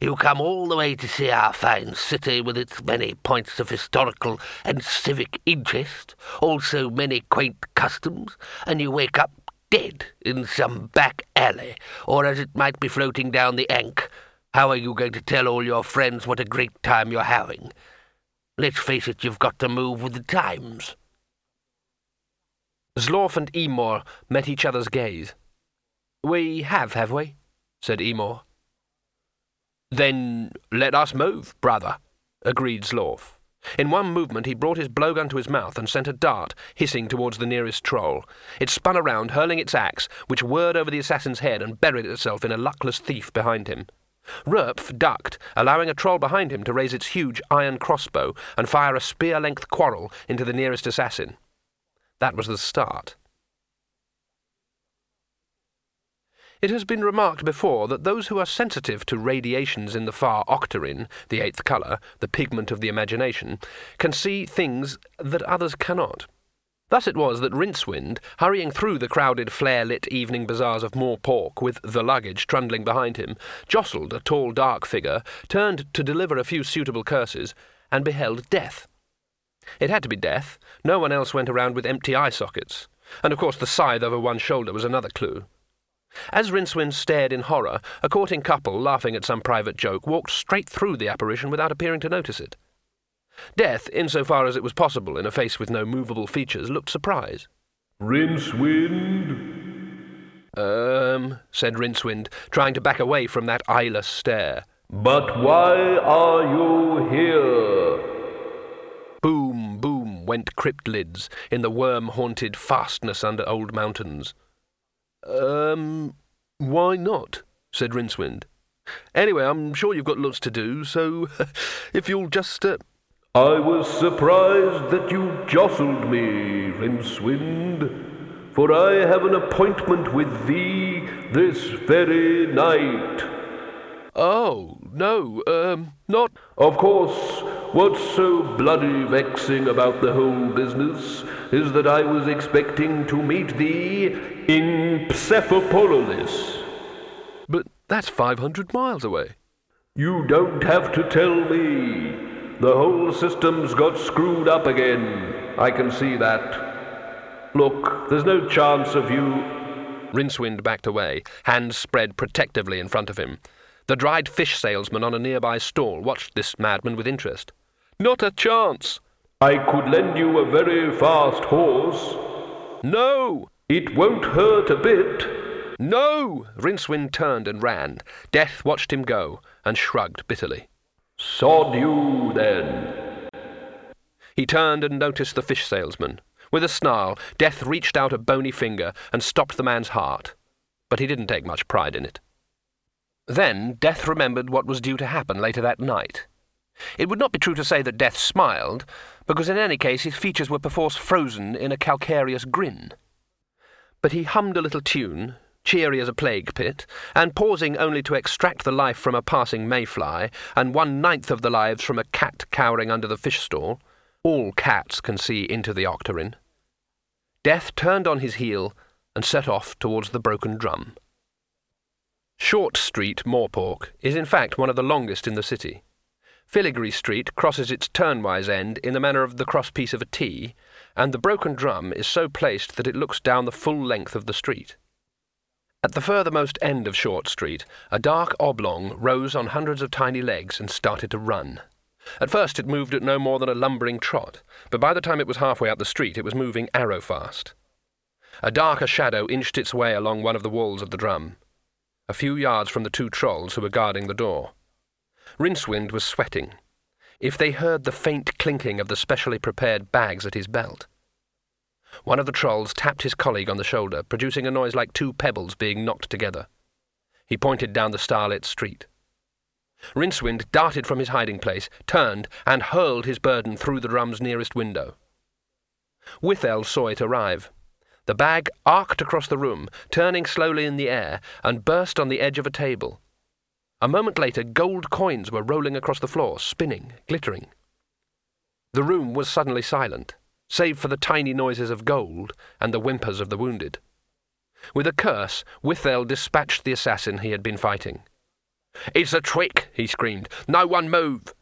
[0.00, 3.70] You come all the way to see our fine city with its many points of
[3.70, 9.30] historical and civic interest, also many quaint customs, and you wake up
[9.70, 11.76] dead in some back alley,
[12.06, 14.10] or as it might be floating down the Ankh.
[14.54, 17.70] How are you going to tell all your friends what a great time you're having?
[18.60, 20.96] Let's face it, you've got to move with the times.
[22.98, 25.34] Zlorf and Ymor met each other's gaze.
[26.24, 27.36] We have, have we?
[27.80, 28.40] said Ymor.
[29.92, 31.98] Then let us move, brother,
[32.44, 33.38] agreed Zlorf.
[33.78, 37.06] In one movement he brought his blowgun to his mouth and sent a dart hissing
[37.06, 38.24] towards the nearest troll.
[38.60, 42.44] It spun around, hurling its axe, which whirred over the assassin's head and buried itself
[42.44, 43.86] in a luckless thief behind him.
[44.46, 48.94] Rerpf ducked, allowing a troll behind him to raise its huge iron crossbow and fire
[48.94, 51.36] a spear-length quarrel into the nearest assassin.
[52.20, 53.16] That was the start.
[56.60, 60.44] It has been remarked before that those who are sensitive to radiations in the far
[60.46, 63.60] octarine, the eighth colour, the pigment of the imagination,
[63.98, 66.26] can see things that others cannot.
[66.90, 71.78] Thus it was that Rincewind, hurrying through the crowded, flare-lit evening bazaars of Morpork with
[71.82, 73.36] the luggage trundling behind him,
[73.66, 77.54] jostled a tall, dark figure, turned to deliver a few suitable curses,
[77.92, 78.88] and beheld death.
[79.80, 80.58] It had to be death.
[80.82, 82.88] No one else went around with empty eye sockets.
[83.22, 85.44] And of course the scythe over one shoulder was another clue.
[86.32, 90.68] As Rincewind stared in horror, a courting couple, laughing at some private joke, walked straight
[90.68, 92.56] through the apparition without appearing to notice it.
[93.56, 97.46] Death, insofar as it was possible in a face with no movable features, looked surprised.
[98.02, 99.56] Rincewind?
[100.56, 104.64] Um, said Rincewind, trying to back away from that eyeless stare.
[104.90, 108.18] But why are you here?
[109.20, 114.34] Boom, boom went cryptlids in the worm-haunted fastness under old mountains.
[115.26, 116.14] Um,
[116.58, 117.42] why not?
[117.72, 118.44] said Rincewind.
[119.14, 121.28] Anyway, I'm sure you've got lots to do, so
[121.92, 122.64] if you'll just.
[122.64, 122.78] Uh...
[123.38, 127.88] I was surprised that you jostled me, Rincewind,
[128.52, 133.22] for I have an appointment with thee this very night.
[134.16, 136.32] Oh, no, um, not.
[136.56, 141.22] Of course, what's so bloody vexing about the whole business
[141.52, 144.16] is that I was expecting to meet thee
[144.48, 146.58] in Psephopolis.
[147.48, 149.36] But that's 500 miles away.
[149.94, 152.27] You don't have to tell me.
[152.60, 155.54] The whole system's got screwed up again.
[155.58, 157.54] I can see that.
[157.54, 159.44] Look, there's no chance of you.
[160.12, 163.38] Rincewind backed away, hands spread protectively in front of him.
[163.86, 167.52] The dried fish salesman on a nearby stall watched this madman with interest.
[168.00, 169.00] Not a chance,
[169.40, 172.16] I could lend you a very fast horse.
[172.82, 173.48] No!
[173.68, 175.78] It won't hurt a bit.
[175.78, 176.46] No!
[176.56, 177.98] Rincewind turned and ran.
[178.32, 180.66] Death watched him go and shrugged bitterly.
[181.18, 183.28] Sod you, then.
[184.36, 186.20] He turned and noticed the fish salesman.
[186.52, 190.34] With a snarl, Death reached out a bony finger and stopped the man's heart.
[190.88, 192.20] But he didn't take much pride in it.
[193.26, 196.26] Then Death remembered what was due to happen later that night.
[196.96, 198.86] It would not be true to say that Death smiled,
[199.26, 202.92] because in any case his features were perforce frozen in a calcareous grin.
[204.00, 205.34] But he hummed a little tune,
[205.68, 209.68] cheery as a plague pit, and pausing only to extract the life from a passing
[209.68, 213.78] mayfly, and one ninth of the lives from a cat cowering under the fish stall.
[214.22, 216.36] All cats can see into the octarine.
[217.44, 218.72] Death turned on his heel
[219.14, 220.94] and set off towards the broken drum.
[222.38, 225.82] Short Street, Morpork, is in fact one of the longest in the city.
[226.46, 230.54] Filigree Street crosses its turnwise end in the manner of the crosspiece of a T,
[230.96, 234.24] and the broken drum is so placed that it looks down the full length of
[234.24, 234.78] the street.
[235.84, 240.22] At the furthermost end of Short Street, a dark oblong rose on hundreds of tiny
[240.22, 241.60] legs and started to run.
[242.20, 245.20] At first it moved at no more than a lumbering trot, but by the time
[245.20, 247.54] it was halfway up the street it was moving arrow fast.
[248.42, 251.36] A darker shadow inched its way along one of the walls of the drum,
[252.08, 254.52] a few yards from the two trolls who were guarding the door.
[255.38, 256.54] Rincewind was sweating.
[257.20, 260.86] If they heard the faint clinking of the specially prepared bags at his belt.
[262.04, 265.12] One of the trolls tapped his colleague on the shoulder, producing a noise like two
[265.12, 266.46] pebbles being knocked together.
[267.26, 268.86] He pointed down the starlit street.
[269.94, 274.54] Rincewind darted from his hiding place, turned, and hurled his burden through the drum's nearest
[274.54, 274.96] window.
[276.20, 277.52] Withel saw it arrive.
[278.06, 282.20] The bag arced across the room, turning slowly in the air, and burst on the
[282.20, 283.00] edge of a table.
[283.80, 287.46] A moment later, gold coins were rolling across the floor, spinning, glittering.
[288.72, 290.16] The room was suddenly silent,
[290.48, 293.78] save for the tiny noises of gold and the whimpers of the wounded.
[294.74, 298.02] With a curse, Withel dispatched the assassin he had been fighting.
[298.94, 300.28] It's a trick, he screamed.
[300.46, 301.34] No one move!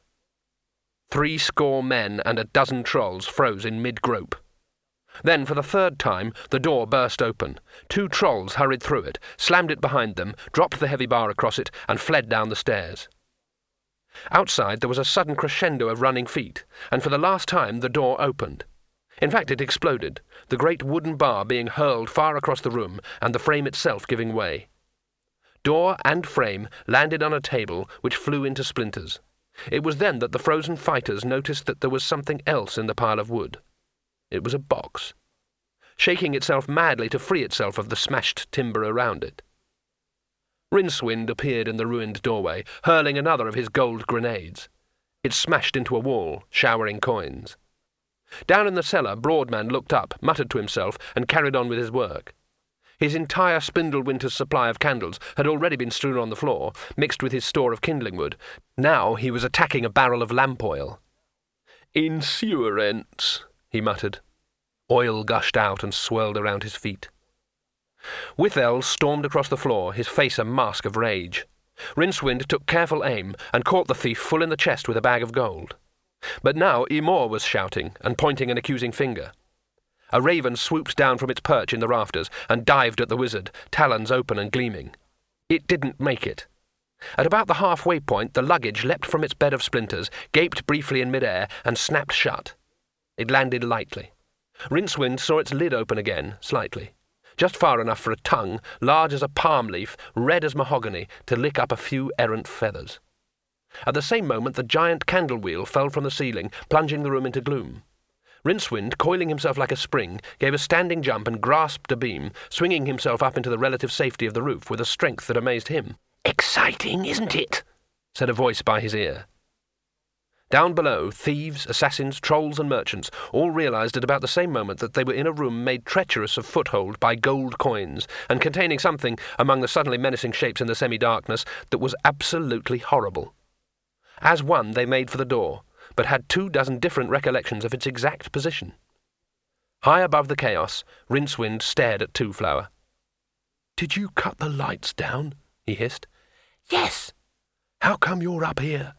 [1.10, 4.34] Three score men and a dozen trolls froze in mid grope.
[5.22, 7.58] Then, for the third time, the door burst open.
[7.88, 11.70] Two trolls hurried through it, slammed it behind them, dropped the heavy bar across it,
[11.88, 13.08] and fled down the stairs.
[14.30, 17.88] Outside there was a sudden crescendo of running feet, and for the last time the
[17.88, 18.64] door opened.
[19.22, 23.34] In fact, it exploded, the great wooden bar being hurled far across the room, and
[23.34, 24.68] the frame itself giving way.
[25.62, 29.20] Door and frame landed on a table which flew into splinters.
[29.72, 32.94] It was then that the frozen fighters noticed that there was something else in the
[32.94, 33.58] pile of wood.
[34.30, 35.14] It was a box,
[35.96, 39.40] shaking itself madly to free itself of the smashed timber around it.
[40.70, 44.68] Rincewind appeared in the ruined doorway, hurling another of his gold grenades.
[45.22, 47.56] It smashed into a wall, showering coins.
[48.46, 51.90] Down in the cellar, Broadman looked up, muttered to himself, and carried on with his
[51.90, 52.34] work.
[52.98, 57.32] His entire Spindlewinter's supply of candles had already been strewn on the floor, mixed with
[57.32, 58.36] his store of kindling wood.
[58.76, 61.00] Now he was attacking a barrel of lamp oil.
[61.94, 64.20] Insurance, he muttered.
[64.90, 67.08] Oil gushed out and swirled around his feet.
[68.36, 71.46] Withel stormed across the floor, his face a mask of rage.
[71.96, 75.22] Rincewind took careful aim and caught the thief full in the chest with a bag
[75.22, 75.76] of gold.
[76.42, 79.32] But now Ymor was shouting and pointing an accusing finger.
[80.12, 83.50] A raven swooped down from its perch in the rafters and dived at the wizard,
[83.70, 84.94] talons open and gleaming.
[85.48, 86.46] It didn't make it.
[87.18, 91.00] At about the halfway point, the luggage leapt from its bed of splinters, gaped briefly
[91.00, 92.54] in midair, and snapped shut.
[93.16, 94.12] It landed lightly.
[94.70, 96.92] Rincewind saw its lid open again, slightly,
[97.36, 101.36] just far enough for a tongue, large as a palm leaf, red as mahogany, to
[101.36, 102.98] lick up a few errant feathers.
[103.86, 107.26] At the same moment, the giant candle wheel fell from the ceiling, plunging the room
[107.26, 107.82] into gloom.
[108.44, 112.86] Rincewind, coiling himself like a spring, gave a standing jump and grasped a beam, swinging
[112.86, 115.96] himself up into the relative safety of the roof with a strength that amazed him.
[116.24, 117.64] Exciting, isn't it?
[118.14, 119.26] said a voice by his ear.
[120.48, 124.94] Down below, thieves, assassins, trolls, and merchants all realized at about the same moment that
[124.94, 129.18] they were in a room made treacherous of foothold by gold coins, and containing something,
[129.40, 133.34] among the suddenly menacing shapes in the semi darkness, that was absolutely horrible.
[134.20, 135.62] As one, they made for the door,
[135.94, 138.74] but had two dozen different recollections of its exact position.
[139.82, 142.68] High above the chaos, Rincewind stared at Twoflower.
[143.76, 145.34] Did you cut the lights down?
[145.66, 146.06] he hissed.
[146.70, 147.12] Yes.
[147.82, 148.94] How come you're up here?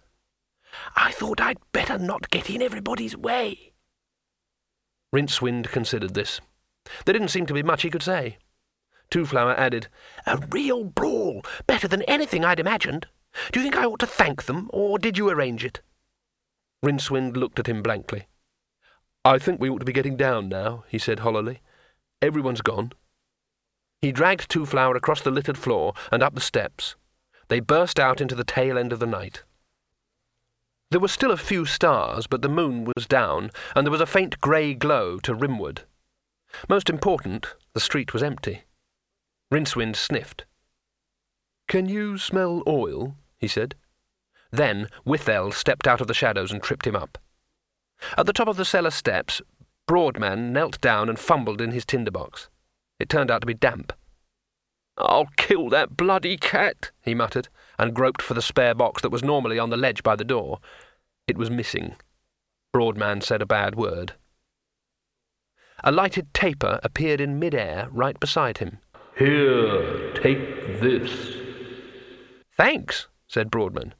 [0.95, 3.73] I thought I'd better not get in everybody's way.
[5.13, 6.39] Rincewind considered this.
[7.05, 8.37] There didn't seem to be much he could say.
[9.09, 9.87] Twoflower added,
[10.25, 13.07] A real brawl, better than anything I'd imagined.
[13.51, 15.81] Do you think I ought to thank them, or did you arrange it?
[16.83, 18.27] Rincewind looked at him blankly.
[19.25, 21.61] I think we ought to be getting down now, he said hollowly.
[22.21, 22.93] Everyone's gone.
[24.01, 26.95] He dragged Twoflower across the littered floor and up the steps.
[27.47, 29.43] They burst out into the tail end of the night.
[30.91, 34.05] There were still a few stars, but the moon was down, and there was a
[34.05, 35.79] faint grey glow to rimward.
[36.69, 38.63] Most important, the street was empty.
[39.51, 40.45] Rincewind sniffed.
[41.67, 43.15] Can you smell oil?
[43.37, 43.75] He said.
[44.51, 47.17] Then Withel stepped out of the shadows and tripped him up.
[48.17, 49.41] At the top of the cellar steps,
[49.87, 52.49] Broadman knelt down and fumbled in his tinderbox.
[52.99, 53.93] It turned out to be damp.
[54.97, 59.23] I'll kill that bloody cat, he muttered, and groped for the spare box that was
[59.23, 60.59] normally on the ledge by the door.
[61.27, 61.95] It was missing.
[62.73, 64.13] Broadman said a bad word.
[65.83, 68.79] A lighted taper appeared in mid-air right beside him.
[69.17, 71.35] Here, take this.
[72.55, 73.93] Thanks, said Broadman.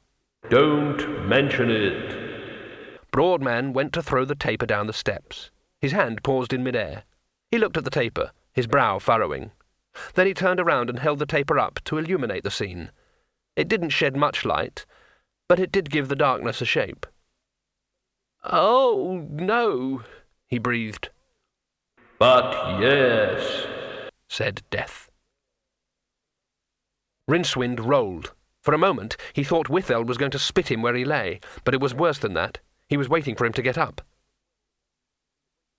[0.50, 3.10] Don't mention it.
[3.10, 5.50] Broadman went to throw the taper down the steps.
[5.80, 7.04] His hand paused in mid-air.
[7.50, 9.50] He looked at the taper, his brow furrowing.
[10.14, 12.90] Then he turned around and held the taper up to illuminate the scene.
[13.56, 14.86] It didn't shed much light,
[15.48, 17.06] but it did give the darkness a shape.
[18.44, 20.02] Oh, no,
[20.46, 21.10] he breathed.
[22.18, 23.66] But yes,
[24.28, 25.10] said Death.
[27.28, 28.32] Rincewind rolled.
[28.68, 31.72] For a moment he thought Withel was going to spit him where he lay, but
[31.72, 32.58] it was worse than that.
[32.86, 34.02] He was waiting for him to get up.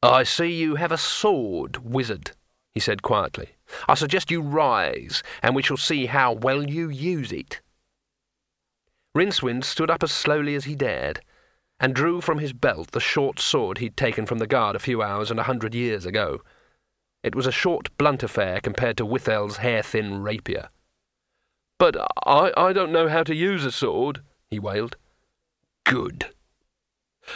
[0.01, 2.31] I see you have a sword, wizard,
[2.73, 3.49] he said quietly.
[3.87, 7.61] I suggest you rise, and we shall see how well you use it.
[9.15, 11.21] Rincewind stood up as slowly as he dared,
[11.79, 15.03] and drew from his belt the short sword he'd taken from the guard a few
[15.03, 16.41] hours and a hundred years ago.
[17.21, 20.69] It was a short, blunt affair compared to Withel's hair-thin rapier.
[21.79, 24.21] But I, I don't know how to use a sword,
[24.51, 24.97] he wailed.
[25.85, 26.27] Good.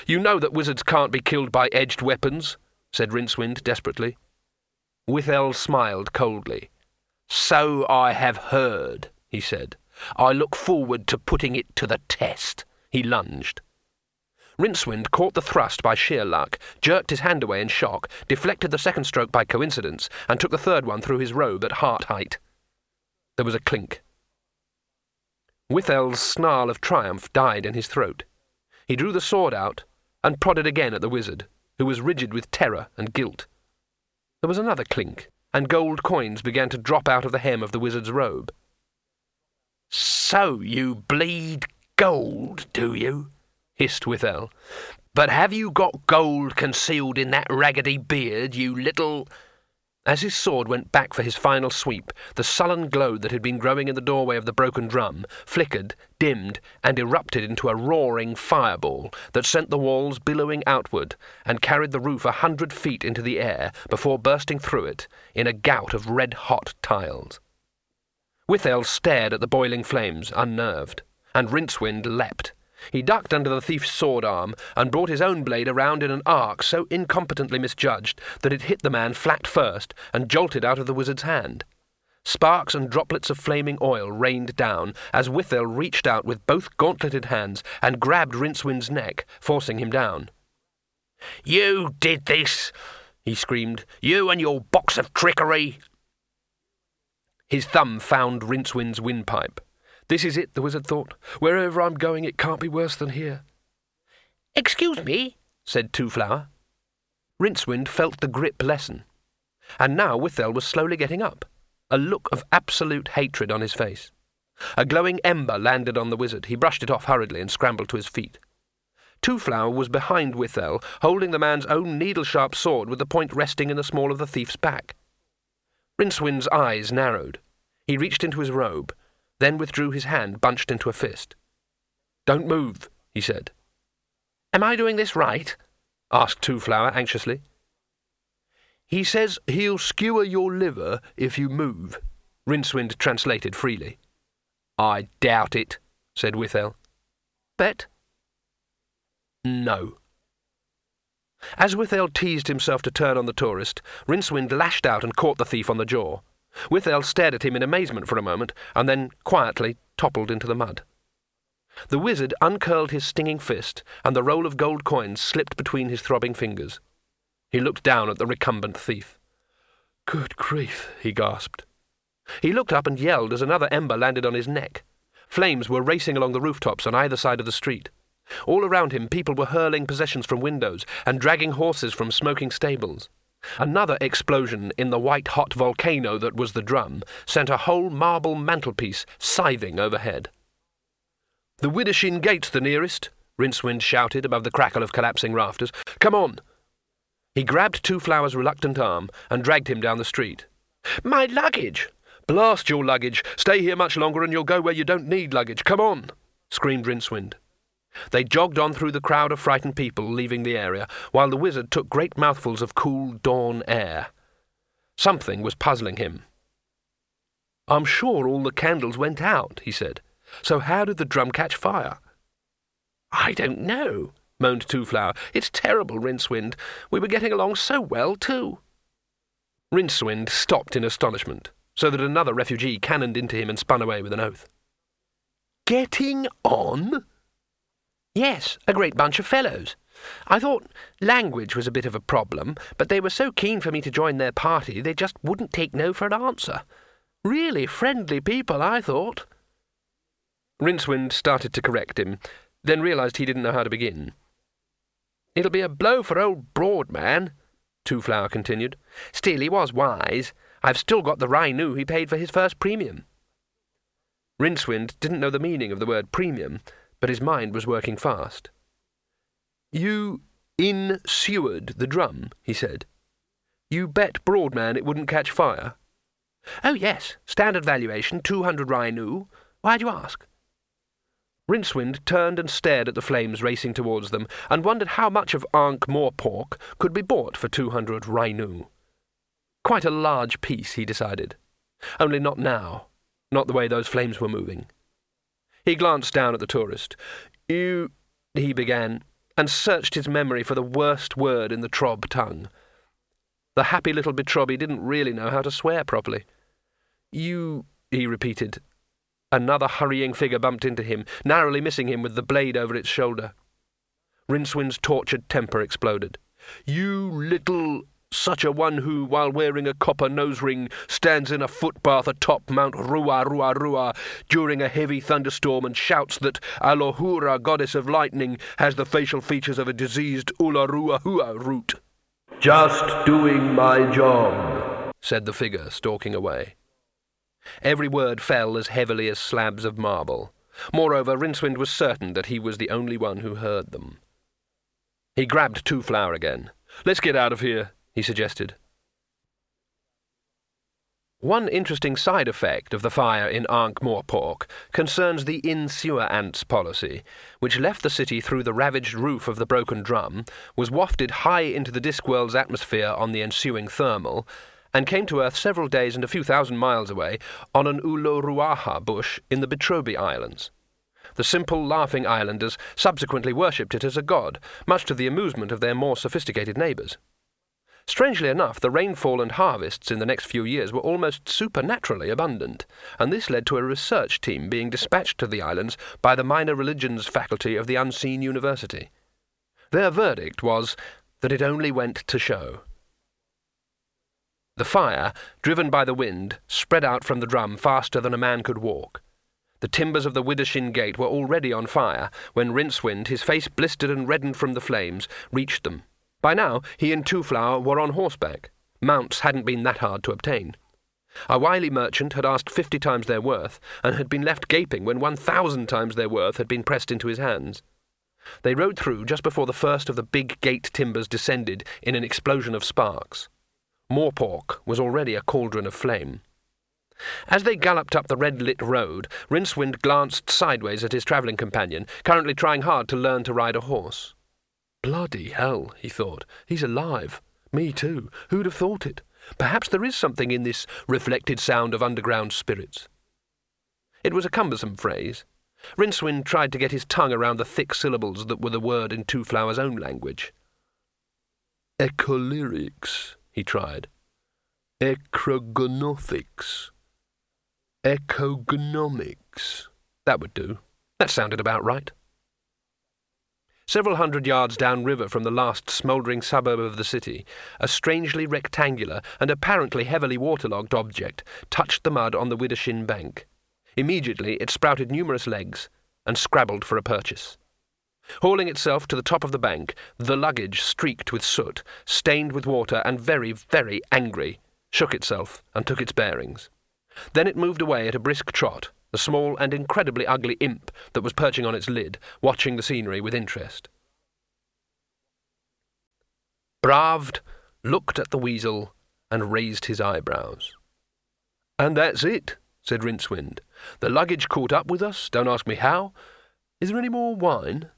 [0.06, 2.58] You know that wizards can't be killed by edged weapons,
[2.92, 4.18] said Rincewind desperately.
[5.08, 6.70] Withel smiled coldly.
[7.30, 9.78] So I have heard, he said.
[10.18, 12.66] I look forward to putting it to the test.
[12.90, 13.62] He lunged.
[14.60, 18.78] Rincewind caught the thrust by sheer luck, jerked his hand away in shock, deflected the
[18.78, 22.40] second stroke by coincidence, and took the third one through his robe at heart height.
[23.38, 24.04] There was a clink.
[25.72, 28.24] Withel's snarl of triumph died in his throat.
[28.88, 29.84] He drew the sword out
[30.24, 31.48] and prodded again at the wizard,
[31.78, 33.48] who was rigid with terror and guilt.
[34.42, 37.72] There was another clink, and gold coins began to drop out of the hem of
[37.72, 38.52] the wizard's robe.
[39.90, 43.30] So you bleed gold, do you?
[43.76, 44.52] hissed Withel.
[45.14, 49.28] But have you got gold concealed in that raggedy beard, you little...
[50.06, 53.58] As his sword went back for his final sweep, the sullen glow that had been
[53.58, 58.36] growing in the doorway of the broken drum flickered, dimmed, and erupted into a roaring
[58.36, 63.22] fireball that sent the walls billowing outward and carried the roof a hundred feet into
[63.22, 67.40] the air before bursting through it in a gout of red-hot tiles.
[68.46, 72.52] Withel stared at the boiling flames, unnerved, and Rincewind leapt,
[72.92, 76.22] he ducked under the thief's sword arm and brought his own blade around in an
[76.26, 80.88] arc so incompetently misjudged that it hit the man flat first and jolted out of
[80.88, 81.64] the wizard's hand.
[82.26, 87.26] Sparks and droplets of flaming oil rained down as Withel reached out with both gauntleted
[87.26, 90.30] hands and grabbed Rincewind's neck, forcing him down.
[91.44, 92.72] You did this,
[93.26, 93.86] he screamed.
[94.02, 95.80] You and your box of trickery.
[97.50, 99.62] His thumb found Rincewind's windpipe.
[100.08, 101.14] This is it, the wizard thought.
[101.40, 103.44] Wherever I'm going, it can't be worse than here.
[104.56, 106.48] Excuse me, said Twoflower.
[107.42, 109.04] Rincewind felt the grip lessen.
[109.80, 111.46] And now Withel was slowly getting up,
[111.90, 114.12] a look of absolute hatred on his face.
[114.78, 116.46] A glowing ember landed on the wizard.
[116.46, 118.38] He brushed it off hurriedly and scrambled to his feet.
[119.22, 123.78] Twoflower was behind Withel, holding the man's own needle-sharp sword with the point resting in
[123.78, 124.96] the small of the thief's back.
[126.00, 127.40] Rincewind's eyes narrowed.
[127.88, 128.94] He reached into his robe,
[129.44, 131.36] then withdrew his hand bunched into a fist.
[132.26, 133.52] Don't move, he said.
[134.54, 135.56] Am I doing this right?
[136.12, 137.42] asked Twoflower anxiously.
[138.86, 142.00] He says he'll skewer your liver if you move,
[142.48, 143.98] Rincewind translated freely.
[144.78, 145.80] I doubt it,
[146.16, 146.76] said Withel.
[147.58, 147.88] Bet?
[149.44, 149.98] No.
[151.58, 155.46] As Withel teased himself to turn on the tourist, Rincewind lashed out and caught the
[155.46, 156.20] thief on the jaw.
[156.70, 160.56] Withel stared at him in amazement for a moment, and then quietly toppled into the
[160.56, 160.84] mud.
[161.90, 166.02] The wizard uncurled his stinging fist, and the roll of gold coins slipped between his
[166.02, 166.80] throbbing fingers.
[167.50, 169.18] He looked down at the recumbent thief.
[170.06, 171.66] Good grief, he gasped.
[172.42, 174.84] He looked up and yelled as another ember landed on his neck.
[175.28, 177.90] Flames were racing along the rooftops on either side of the street.
[178.46, 183.10] All around him, people were hurling possessions from windows and dragging horses from smoking stables.
[183.58, 188.36] Another explosion in the white hot volcano that was the drum sent a whole marble
[188.36, 190.30] mantelpiece scything overhead.
[191.60, 195.72] The Widdershin Gate's the nearest, Rincewind shouted above the crackle of collapsing rafters.
[196.00, 196.40] Come on!
[197.36, 200.46] He grabbed Twoflower's reluctant arm and dragged him down the street.
[201.04, 201.90] My luggage!
[202.28, 203.24] Blast your luggage!
[203.36, 205.64] Stay here much longer and you'll go where you don't need luggage.
[205.64, 206.12] Come on!
[206.52, 207.34] screamed Rincewind.
[208.12, 211.72] They jogged on through the crowd of frightened people leaving the area, while the wizard
[211.72, 214.08] took great mouthfuls of cool dawn air.
[214.98, 216.24] Something was puzzling him.
[217.68, 220.02] I'm sure all the candles went out, he said.
[220.42, 221.98] So how did the drum catch fire?
[223.12, 225.16] I don't know, moaned Twoflower.
[225.34, 226.56] It's terrible, Rincewind.
[226.92, 228.60] We were getting along so well, too.
[229.74, 234.14] Rincewind stopped in astonishment, so that another refugee cannoned into him and spun away with
[234.14, 234.50] an oath.
[235.66, 237.06] Getting on?
[238.16, 239.76] Yes, a great bunch of fellows.
[240.28, 243.72] I thought language was a bit of a problem, but they were so keen for
[243.72, 246.62] me to join their party they just wouldn't take no for an answer.
[247.24, 249.26] Really friendly people, I thought.
[250.62, 252.20] Rincewind started to correct him,
[252.64, 254.14] then realised he didn't know how to begin.
[255.36, 257.32] It'll be a blow for old Broadman,
[257.86, 258.78] Twoflower continued.
[259.12, 260.34] Still, he was wise.
[260.62, 263.06] I've still got the Rhinu he paid for his first premium.
[264.40, 266.60] Rincewind didn't know the meaning of the word premium,
[267.04, 268.50] but his mind was working fast.
[269.74, 270.22] You
[270.58, 272.86] in-sewered the drum, he said.
[273.70, 275.76] You bet Broadman it wouldn't catch fire?
[276.64, 277.18] Oh, yes.
[277.26, 279.28] Standard valuation, 200 Rhinu.
[279.60, 280.26] Why'd you ask?
[281.52, 285.46] Rincewind turned and stared at the flames racing towards them, and wondered how much of
[285.54, 288.68] Ankh-Morpork could be bought for 200 Rhinu.
[289.66, 291.36] Quite a large piece, he decided.
[292.00, 292.88] Only not now.
[293.30, 294.68] Not the way those flames were moving.
[295.66, 296.96] He glanced down at the tourist.
[297.48, 297.92] You,
[298.34, 299.04] he began,
[299.38, 302.50] and searched his memory for the worst word in the Trob tongue.
[303.56, 306.26] The happy little Betrobi didn't really know how to swear properly.
[307.12, 308.60] You, he repeated.
[309.32, 313.34] Another hurrying figure bumped into him, narrowly missing him with the blade over its shoulder.
[314.28, 316.18] Rincewind's tortured temper exploded.
[316.66, 317.84] You little
[318.16, 322.50] such a one who, while wearing a copper nose ring, stands in a footbath atop
[322.50, 323.94] Mount Rua Rua Rua
[324.30, 329.60] during a heavy thunderstorm and shouts that Alohura, goddess of lightning, has the facial features
[329.60, 331.76] of a diseased Ularua Hua root.
[332.40, 336.56] Just doing my job, said the figure, stalking away.
[337.62, 340.34] Every word fell as heavily as slabs of marble.
[340.74, 343.98] Moreover, Rincewind was certain that he was the only one who heard them.
[345.16, 346.52] He grabbed Twoflower again.
[346.86, 348.56] Let's get out of here, he suggested.
[351.20, 357.02] One interesting side effect of the fire in Ankh-Morpork concerns the in-sewer ants policy,
[357.40, 360.26] which left the city through the ravaged roof of the broken drum,
[360.58, 364.28] was wafted high into the Discworld's atmosphere on the ensuing thermal,
[364.74, 367.20] and came to Earth several days and a few thousand miles away
[367.56, 370.52] on an Uloruaha bush in the Betrobi Islands.
[371.16, 375.62] The simple, laughing islanders subsequently worshipped it as a god, much to the amusement of
[375.62, 376.98] their more sophisticated neighbours.
[377.88, 382.66] Strangely enough, the rainfall and harvests in the next few years were almost supernaturally abundant,
[382.98, 386.56] and this led to a research team being dispatched to the islands by the minor
[386.56, 388.90] religions faculty of the Unseen University.
[389.72, 390.78] Their verdict was
[391.22, 392.62] that it only went to show.
[394.56, 398.44] The fire, driven by the wind, spread out from the drum faster than a man
[398.44, 399.02] could walk.
[399.62, 403.90] The timbers of the Widdershin Gate were already on fire when Rincewind, his face blistered
[403.90, 405.84] and reddened from the flames, reached them.
[406.24, 408.50] By now, he and Two Flower were on horseback.
[408.82, 410.56] Mounts hadn't been that hard to obtain.
[411.28, 415.02] A wily merchant had asked fifty times their worth, and had been left gaping when
[415.02, 417.62] one thousand times their worth had been pressed into his hands.
[418.42, 422.06] They rode through just before the first of the big gate timbers descended in an
[422.06, 423.28] explosion of sparks.
[423.92, 426.22] Morpork was already a cauldron of flame.
[427.28, 432.34] As they galloped up the red-lit road, Rincewind glanced sideways at his travelling companion, currently
[432.34, 434.16] trying hard to learn to ride a horse.
[434.84, 436.26] Bloody hell, he thought.
[436.46, 437.22] He's alive.
[437.54, 438.12] Me too.
[438.30, 439.02] Who'd have thought it?
[439.38, 442.90] Perhaps there is something in this reflected sound of underground spirits.
[444.04, 445.24] It was a cumbersome phrase.
[445.78, 449.06] Rincewind tried to get his tongue around the thick syllables that were the word in
[449.06, 450.34] Twoflower's own language.
[451.80, 453.88] Echolyrics, he tried.
[454.82, 456.72] Ecrogonothics.
[457.86, 459.68] Echognomics.
[460.06, 460.60] That would do.
[461.00, 461.90] That sounded about right.
[463.74, 467.26] Several hundred yards downriver from the last smouldering suburb of the city,
[467.60, 473.26] a strangely rectangular and apparently heavily waterlogged object touched the mud on the Widdershin bank.
[473.76, 475.70] Immediately it sprouted numerous legs
[476.06, 477.40] and scrabbled for a purchase.
[478.22, 482.46] Hauling itself to the top of the bank, the luggage, streaked with soot, stained with
[482.46, 486.52] water, and very, very angry, shook itself and took its bearings.
[487.14, 491.02] Then it moved away at a brisk trot, the small and incredibly ugly imp that
[491.02, 493.68] was perching on its lid, watching the scenery with interest.
[496.64, 497.20] Bravd
[497.64, 498.76] looked at the weasel
[499.10, 500.54] and raised his eyebrows.
[501.58, 503.40] And that's it, said Rincewind.
[503.80, 505.92] The luggage caught up with us, don't ask me how.
[506.62, 507.72] Is there any more wine?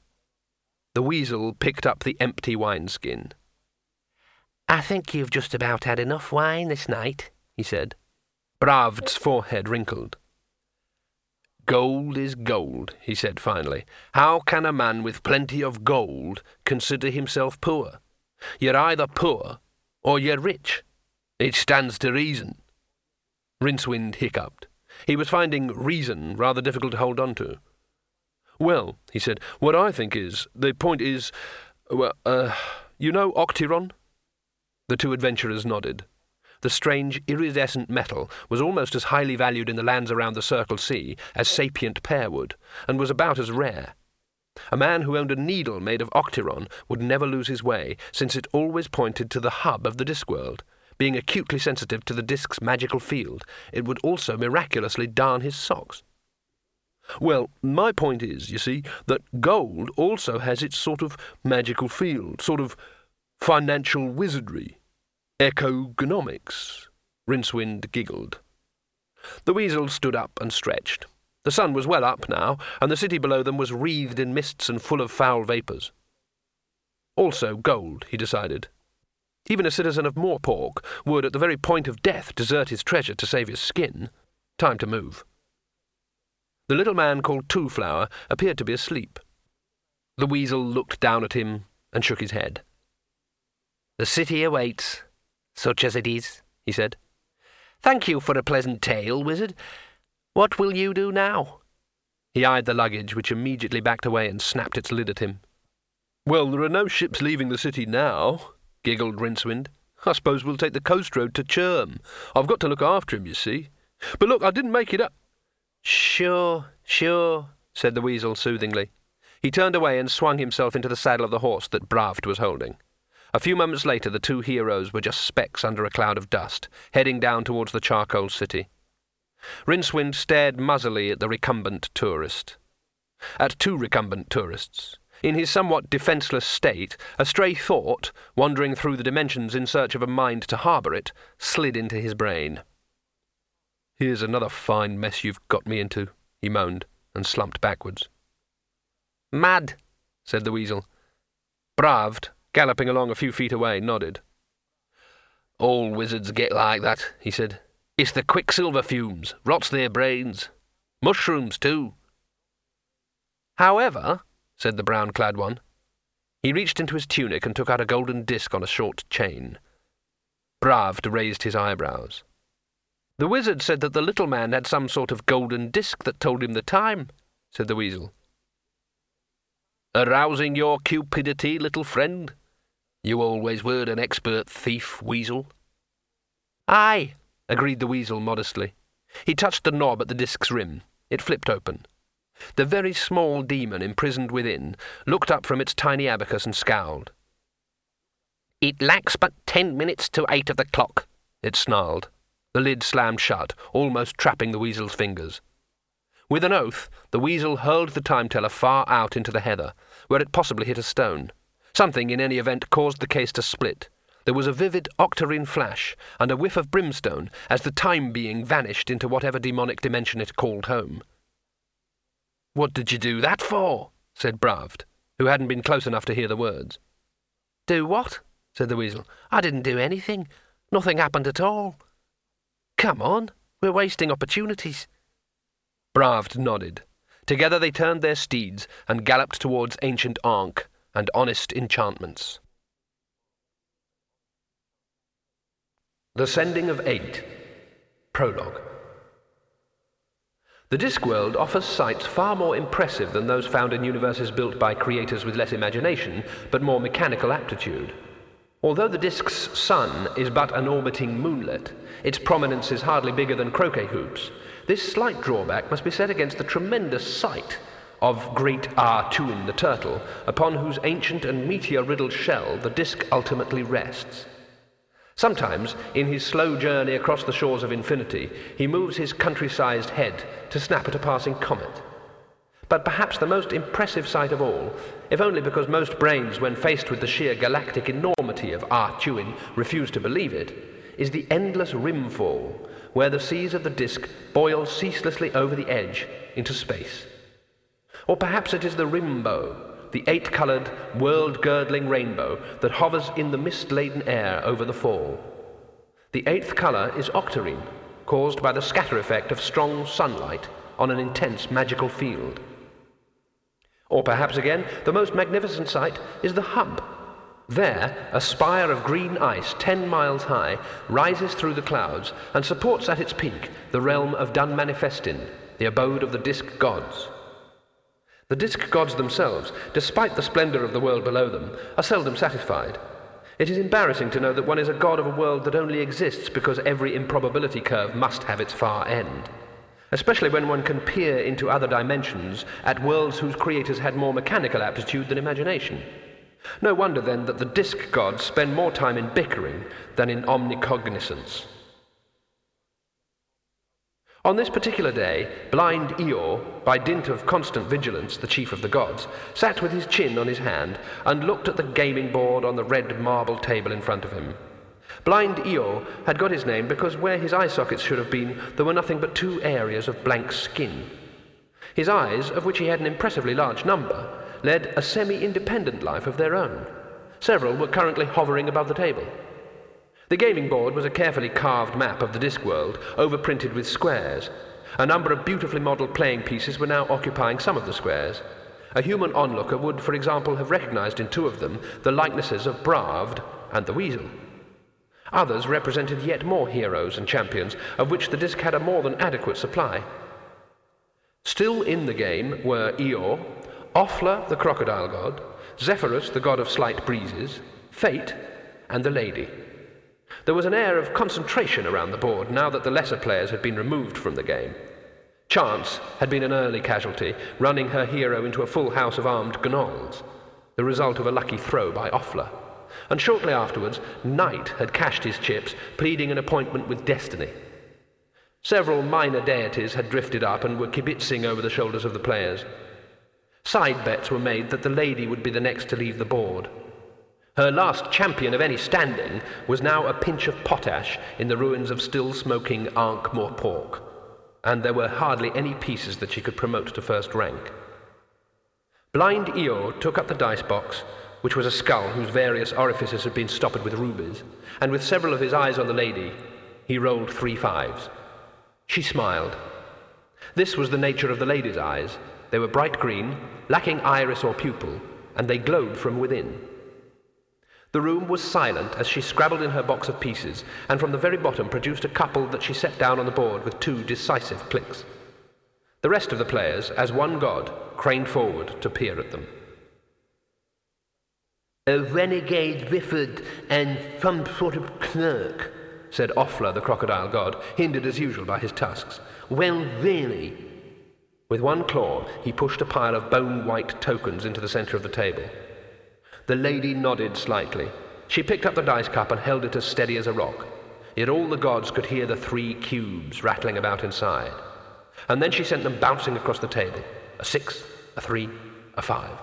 [0.94, 3.32] The weasel picked up the empty wineskin.
[4.68, 7.94] I think you've just about had enough wine this night, he said.
[8.60, 10.18] Bravd's forehead wrinkled.
[11.66, 13.84] Gold is gold, he said finally.
[14.14, 17.98] How can a man with plenty of gold consider himself poor?
[18.60, 19.58] You're either poor
[20.02, 20.84] or you're rich.
[21.40, 22.62] It stands to reason.
[23.62, 24.68] Rincewind hiccuped.
[25.06, 27.58] He was finding reason rather difficult to hold on to.
[28.58, 31.32] Well, he said, what I think is, the point is,
[31.90, 32.54] well, uh,
[32.96, 33.90] you know Octiron?
[34.88, 36.04] The two adventurers nodded.
[36.66, 40.78] The strange, iridescent metal was almost as highly valued in the lands around the Circle
[40.78, 42.54] Sea as sapient pearwood,
[42.88, 43.94] and was about as rare.
[44.72, 48.34] A man who owned a needle made of octiron would never lose his way, since
[48.34, 50.62] it always pointed to the hub of the Discworld.
[50.98, 56.02] Being acutely sensitive to the disk's magical field, it would also miraculously darn his socks.
[57.20, 62.42] Well, my point is, you see, that gold also has its sort of magical field,
[62.42, 62.76] sort of
[63.40, 64.78] financial wizardry.
[65.38, 66.86] Ecogonomics.
[67.28, 68.40] Rincewind giggled.
[69.44, 71.04] The weasel stood up and stretched.
[71.44, 74.70] The sun was well up now, and the city below them was wreathed in mists
[74.70, 75.92] and full of foul vapours.
[77.16, 78.68] Also gold, he decided.
[79.50, 83.14] Even a citizen of Morpork would, at the very point of death, desert his treasure
[83.14, 84.08] to save his skin.
[84.58, 85.22] Time to move.
[86.68, 89.18] The little man called Twoflower appeared to be asleep.
[90.16, 92.62] The weasel looked down at him and shook his head.
[93.98, 95.02] The city awaits,
[95.56, 96.96] such as it is, he said.
[97.82, 99.54] Thank you for a pleasant tale, wizard.
[100.34, 101.60] What will you do now?
[102.34, 105.40] He eyed the luggage, which immediately backed away and snapped its lid at him.
[106.26, 108.50] Well, there are no ships leaving the city now,
[108.82, 109.68] giggled Rincewind.
[110.04, 112.00] I suppose we'll take the coast road to Chirm.
[112.34, 113.68] I've got to look after him, you see.
[114.18, 115.14] But look, I didn't make it up.
[115.82, 118.90] Sure, sure, said the weasel soothingly.
[119.40, 122.38] He turned away and swung himself into the saddle of the horse that Bravd was
[122.38, 122.76] holding.
[123.36, 126.70] A few moments later, the two heroes were just specks under a cloud of dust,
[126.92, 128.70] heading down towards the charcoal city.
[129.66, 132.56] Rincewind stared muzzily at the recumbent tourist.
[133.38, 134.96] At two recumbent tourists.
[135.22, 140.00] In his somewhat defenceless state, a stray thought, wandering through the dimensions in search of
[140.00, 142.62] a mind to harbour it, slid into his brain.
[143.96, 146.08] Here's another fine mess you've got me into,
[146.40, 148.08] he moaned, and slumped backwards.
[149.30, 149.74] Mad,
[150.24, 150.86] said the weasel.
[151.78, 154.18] Bravd, galloping along a few feet away, nodded.
[155.58, 157.60] All wizards get like that, he said.
[157.98, 160.48] It's the quicksilver fumes, rots their brains.
[161.02, 161.92] Mushrooms, too.
[163.56, 164.20] However,
[164.56, 165.60] said the brown clad one,
[166.42, 169.58] he reached into his tunic and took out a golden disc on a short chain.
[170.64, 172.24] Bravd raised his eyebrows.
[173.18, 176.42] The wizard said that the little man had some sort of golden disc that told
[176.42, 177.10] him the time,
[177.52, 178.14] said the weasel.
[179.94, 182.32] Arousing your cupidity, little friend?
[183.06, 185.46] You always were an expert thief, Weasel.
[186.66, 187.14] Aye,
[187.48, 188.74] agreed the Weasel modestly.
[189.24, 190.82] He touched the knob at the disc's rim.
[191.08, 191.86] It flipped open.
[192.56, 194.74] The very small demon imprisoned within
[195.06, 197.12] looked up from its tiny abacus and scowled.
[198.60, 201.06] It lacks but ten minutes to eight of the clock,
[201.44, 202.08] it snarled.
[202.54, 205.40] The lid slammed shut, almost trapping the weasel's fingers.
[206.28, 209.74] With an oath, the weasel hurled the time teller far out into the heather,
[210.08, 211.30] where it possibly hit a stone.
[211.76, 213.90] Something, in any event, caused the case to split.
[214.24, 218.46] There was a vivid octarine flash and a whiff of brimstone as the time being
[218.46, 221.02] vanished into whatever demonic dimension it called home.
[222.54, 223.90] What did you do that for?
[224.14, 224.84] said Bravd,
[225.18, 226.78] who hadn't been close enough to hear the words.
[227.66, 228.20] Do what?
[228.54, 229.06] said the weasel.
[229.30, 230.28] I didn't do anything.
[230.72, 231.76] Nothing happened at all.
[232.78, 234.88] Come on, we're wasting opportunities.
[235.94, 236.84] Bravd nodded.
[237.26, 240.66] Together they turned their steeds and galloped towards ancient Ankh,
[240.96, 242.40] and honest enchantments.
[246.14, 247.22] The Sending of Eight
[248.14, 248.62] Prologue
[250.70, 255.26] The Discworld offers sights far more impressive than those found in universes built by creators
[255.26, 257.92] with less imagination, but more mechanical aptitude.
[258.62, 261.72] Although the disk's sun is but an orbiting moonlet,
[262.04, 264.30] its prominence is hardly bigger than croquet hoops.
[264.66, 267.58] This slight drawback must be set against the tremendous sight
[268.06, 274.26] of great A'Tuin the turtle, upon whose ancient and meteor-riddled shell the disk ultimately rests.
[275.16, 280.22] Sometimes, in his slow journey across the shores of infinity, he moves his country-sized head
[280.50, 281.82] to snap at a passing comet.
[282.68, 284.72] But perhaps the most impressive sight of all,
[285.10, 289.90] if only because most brains, when faced with the sheer galactic enormity of A'Tuin, refuse
[289.90, 290.54] to believe it,
[290.96, 292.52] is the endless rimfall,
[292.92, 297.04] where the seas of the disk boil ceaselessly over the edge into space.
[298.06, 299.56] Or perhaps it is the rimbow,
[299.90, 304.72] the eight coloured, world girdling rainbow that hovers in the mist laden air over the
[304.72, 305.18] fall.
[306.12, 307.62] The eighth colour is octarine,
[308.06, 310.48] caused by the scatter effect of strong sunlight
[310.78, 312.40] on an intense magical field.
[313.88, 316.82] Or perhaps again, the most magnificent sight is the hub.
[317.48, 322.88] There, a spire of green ice, ten miles high, rises through the clouds and supports
[322.88, 325.28] at its peak the realm of Dunmanifestin,
[325.58, 327.08] the abode of the disk gods.
[328.28, 332.76] The disk gods themselves, despite the splendour of the world below them, are seldom satisfied.
[333.38, 335.78] It is embarrassing to know that one is a god of a world that only
[335.78, 339.30] exists because every improbability curve must have its far end.
[339.92, 344.60] Especially when one can peer into other dimensions at worlds whose creators had more mechanical
[344.60, 345.80] aptitude than imagination.
[346.60, 349.64] No wonder then that the disk gods spend more time in bickering
[349.94, 351.44] than in omnicognizance.
[354.26, 358.68] On this particular day, blind Io, by dint of constant vigilance, the chief of the
[358.68, 362.56] gods, sat with his chin on his hand and looked at the gaming board on
[362.56, 364.34] the red marble table in front of him.
[365.04, 368.64] Blind Io had got his name because where his eye sockets should have been, there
[368.64, 370.90] were nothing but two areas of blank skin.
[371.74, 374.10] His eyes, of which he had an impressively large number,
[374.42, 376.66] led a semi independent life of their own.
[377.20, 379.06] Several were currently hovering above the table.
[380.08, 384.30] The gaming board was a carefully carved map of the disc world, overprinted with squares.
[384.78, 388.22] A number of beautifully modelled playing pieces were now occupying some of the squares.
[388.76, 392.62] A human onlooker would, for example, have recognized in two of them the likenesses of
[392.62, 393.20] Bravd
[393.52, 394.08] and the Weasel.
[395.12, 398.94] Others represented yet more heroes and champions, of which the disc had a more than
[398.96, 399.82] adequate supply.
[401.24, 403.18] Still in the game were Io,
[403.74, 405.20] Offler the crocodile god,
[405.58, 407.40] Zephyrus the god of slight breezes,
[407.72, 408.14] Fate,
[408.70, 409.28] and the Lady.
[410.24, 413.42] There was an air of concentration around the board now that the lesser players had
[413.42, 414.54] been removed from the game.
[415.28, 419.42] Chance had been an early casualty, running her hero into a full house of armed
[419.42, 420.02] gnolls,
[420.56, 422.28] the result of a lucky throw by Offler.
[422.90, 427.30] And shortly afterwards, Night had cashed his chips, pleading an appointment with Destiny.
[428.42, 432.44] Several minor deities had drifted up and were kibitzing over the shoulders of the players.
[433.44, 436.48] Side bets were made that the lady would be the next to leave the board.
[437.36, 441.70] Her last champion of any standing was now a pinch of potash in the ruins
[441.70, 443.82] of still smoking Ankh-Morpork,
[444.42, 447.52] and there were hardly any pieces that she could promote to first rank.
[448.94, 450.78] Blind Io took up the dice box,
[451.20, 454.22] which was a skull whose various orifices had been stoppered with rubies,
[454.62, 456.12] and with several of his eyes on the lady,
[456.64, 457.90] he rolled three fives.
[458.66, 459.36] She smiled.
[460.36, 461.98] This was the nature of the lady's eyes.
[462.30, 463.18] They were bright green,
[463.50, 464.80] lacking iris or pupil,
[465.16, 466.45] and they glowed from within.
[467.76, 470.96] The room was silent as she scrabbled in her box of pieces, and from the
[470.96, 474.48] very bottom produced a couple that she set down on the board with two decisive
[474.48, 474.86] clicks.
[475.82, 479.26] The rest of the players, as one god, craned forward to peer at them.
[481.66, 485.52] A renegade Rifford and some sort of clerk,
[485.90, 489.00] said Offler, the crocodile god, hindered as usual by his tusks.
[489.28, 490.34] Well, really.
[491.28, 494.82] With one claw, he pushed a pile of bone white tokens into the centre of
[494.82, 495.24] the table.
[496.26, 497.68] The lady nodded slightly.
[498.08, 500.46] She picked up the dice cup and held it as steady as a rock.
[500.96, 504.32] Yet all the gods could hear the three cubes rattling about inside.
[505.08, 506.82] And then she sent them bouncing across the table
[507.18, 507.62] a six,
[507.96, 508.28] a three,
[508.74, 509.18] a five.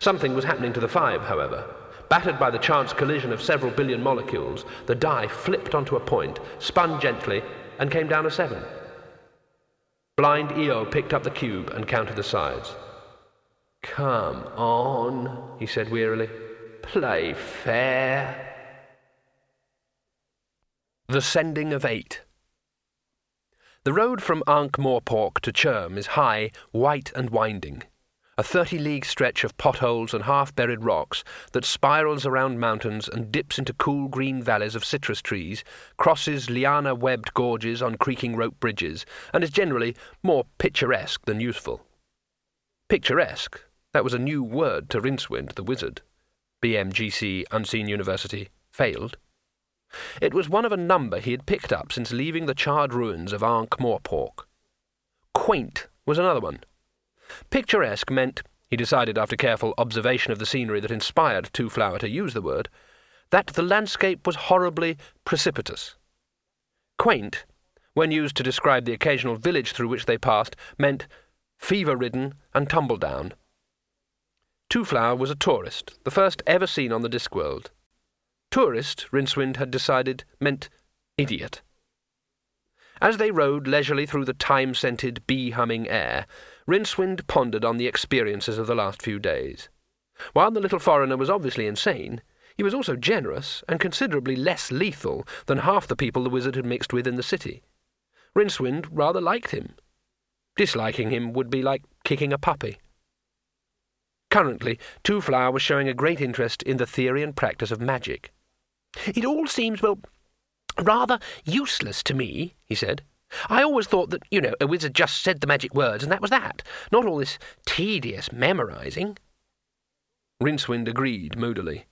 [0.00, 1.64] Something was happening to the five, however.
[2.08, 6.40] Battered by the chance collision of several billion molecules, the die flipped onto a point,
[6.58, 7.42] spun gently,
[7.78, 8.62] and came down a seven.
[10.16, 12.74] Blind Io picked up the cube and counted the sides.
[13.84, 16.28] Come on, he said wearily.
[16.82, 18.54] Play fair.
[21.06, 22.22] The Sending of Eight.
[23.84, 27.82] The road from Ankh-Morpork to Chirm is high, white, and winding.
[28.36, 31.22] A thirty league stretch of potholes and half buried rocks
[31.52, 35.62] that spirals around mountains and dips into cool green valleys of citrus trees,
[35.98, 41.82] crosses liana webbed gorges on creaking rope bridges, and is generally more picturesque than useful.
[42.88, 43.60] Picturesque
[43.94, 46.02] that was a new word to Rincewind, the wizard.
[46.60, 49.16] BMGC Unseen University failed.
[50.20, 53.32] It was one of a number he had picked up since leaving the charred ruins
[53.32, 54.46] of Ankh-Morpork.
[55.32, 56.64] Quaint was another one.
[57.50, 62.34] Picturesque meant, he decided after careful observation of the scenery that inspired Twoflower to use
[62.34, 62.68] the word,
[63.30, 65.94] that the landscape was horribly precipitous.
[66.98, 67.44] Quaint,
[67.92, 71.06] when used to describe the occasional village through which they passed, meant
[71.58, 73.32] fever ridden and tumble down.
[74.70, 77.70] Twoflower was a tourist, the first ever seen on the Discworld.
[78.50, 80.68] Tourist, Rincewind had decided, meant
[81.16, 81.62] idiot.
[83.00, 86.26] As they rode leisurely through the thyme scented, bee humming air,
[86.66, 89.68] Rincewind pondered on the experiences of the last few days.
[90.32, 92.22] While the little foreigner was obviously insane,
[92.56, 96.64] he was also generous and considerably less lethal than half the people the wizard had
[96.64, 97.62] mixed with in the city.
[98.34, 99.74] Rincewind rather liked him.
[100.56, 102.78] Disliking him would be like kicking a puppy.
[104.34, 108.32] Currently, Twoflower was showing a great interest in the theory and practice of magic.
[109.06, 110.00] It all seems, well,
[110.76, 113.02] rather useless to me, he said.
[113.48, 116.20] I always thought that, you know, a wizard just said the magic words and that
[116.20, 119.18] was that, not all this tedious memorizing.
[120.42, 121.86] Rincewind agreed moodily.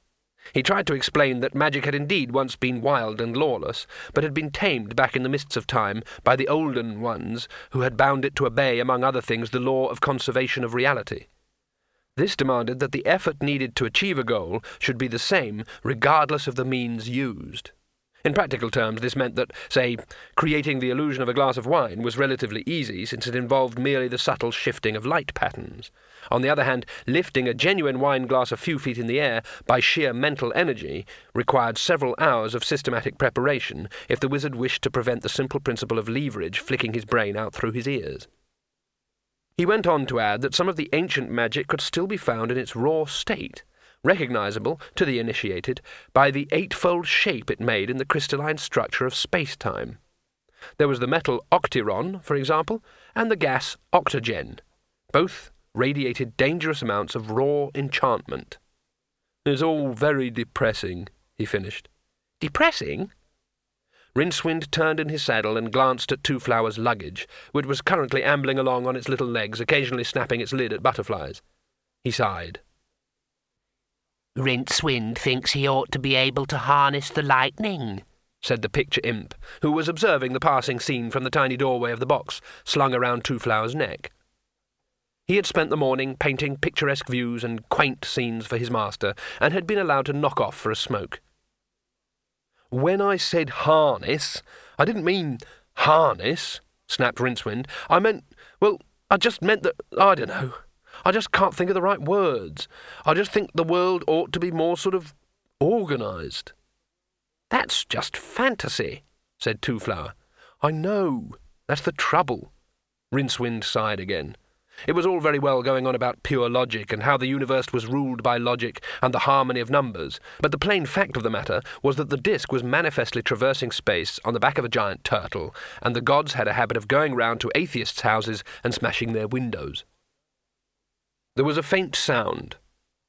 [0.52, 4.34] He tried to explain that magic had indeed once been wild and lawless, but had
[4.34, 8.24] been tamed back in the mists of time by the olden ones who had bound
[8.24, 11.26] it to obey, among other things, the law of conservation of reality.
[12.16, 16.46] This demanded that the effort needed to achieve a goal should be the same regardless
[16.46, 17.70] of the means used.
[18.24, 19.96] In practical terms, this meant that, say,
[20.36, 24.08] creating the illusion of a glass of wine was relatively easy since it involved merely
[24.08, 25.90] the subtle shifting of light patterns.
[26.30, 29.42] On the other hand, lifting a genuine wine glass a few feet in the air
[29.66, 31.04] by sheer mental energy
[31.34, 35.98] required several hours of systematic preparation if the wizard wished to prevent the simple principle
[35.98, 38.28] of leverage flicking his brain out through his ears.
[39.56, 42.50] He went on to add that some of the ancient magic could still be found
[42.50, 43.62] in its raw state
[44.04, 45.80] recognizable, to the initiated,
[46.12, 49.98] by the eightfold shape it made in the crystalline structure of space-time.
[50.78, 52.82] There was the metal octiron, for example,
[53.14, 54.58] and the gas octogen.
[55.12, 58.58] Both radiated dangerous amounts of raw enchantment.
[59.44, 61.88] It's all very depressing, he finished.
[62.40, 63.10] Depressing?
[64.14, 68.86] Rincewind turned in his saddle and glanced at Twoflower's luggage, which was currently ambling along
[68.86, 71.40] on its little legs, occasionally snapping its lid at butterflies.
[72.04, 72.60] He sighed.
[74.36, 78.02] Rincewind thinks he ought to be able to harness the lightning,
[78.42, 82.00] said the picture imp, who was observing the passing scene from the tiny doorway of
[82.00, 84.10] the box slung around Twoflower's neck.
[85.26, 89.54] He had spent the morning painting picturesque views and quaint scenes for his master, and
[89.54, 91.20] had been allowed to knock off for a smoke.
[92.72, 94.42] When I said harness,
[94.78, 95.40] I didn't mean
[95.76, 97.66] harness, snapped Rincewind.
[97.90, 98.24] I meant,
[98.60, 100.54] well, I just meant that, I don't know.
[101.04, 102.68] I just can't think of the right words.
[103.04, 105.12] I just think the world ought to be more sort of
[105.60, 106.54] organised.
[107.50, 109.02] That's just fantasy,
[109.38, 110.12] said Twoflower.
[110.62, 111.32] I know.
[111.68, 112.52] That's the trouble.
[113.12, 114.34] Rincewind sighed again.
[114.86, 117.86] It was all very well going on about pure logic and how the universe was
[117.86, 121.60] ruled by logic and the harmony of numbers, but the plain fact of the matter
[121.82, 125.54] was that the disk was manifestly traversing space on the back of a giant turtle,
[125.82, 129.28] and the gods had a habit of going round to atheists' houses and smashing their
[129.28, 129.84] windows.
[131.36, 132.56] There was a faint sound,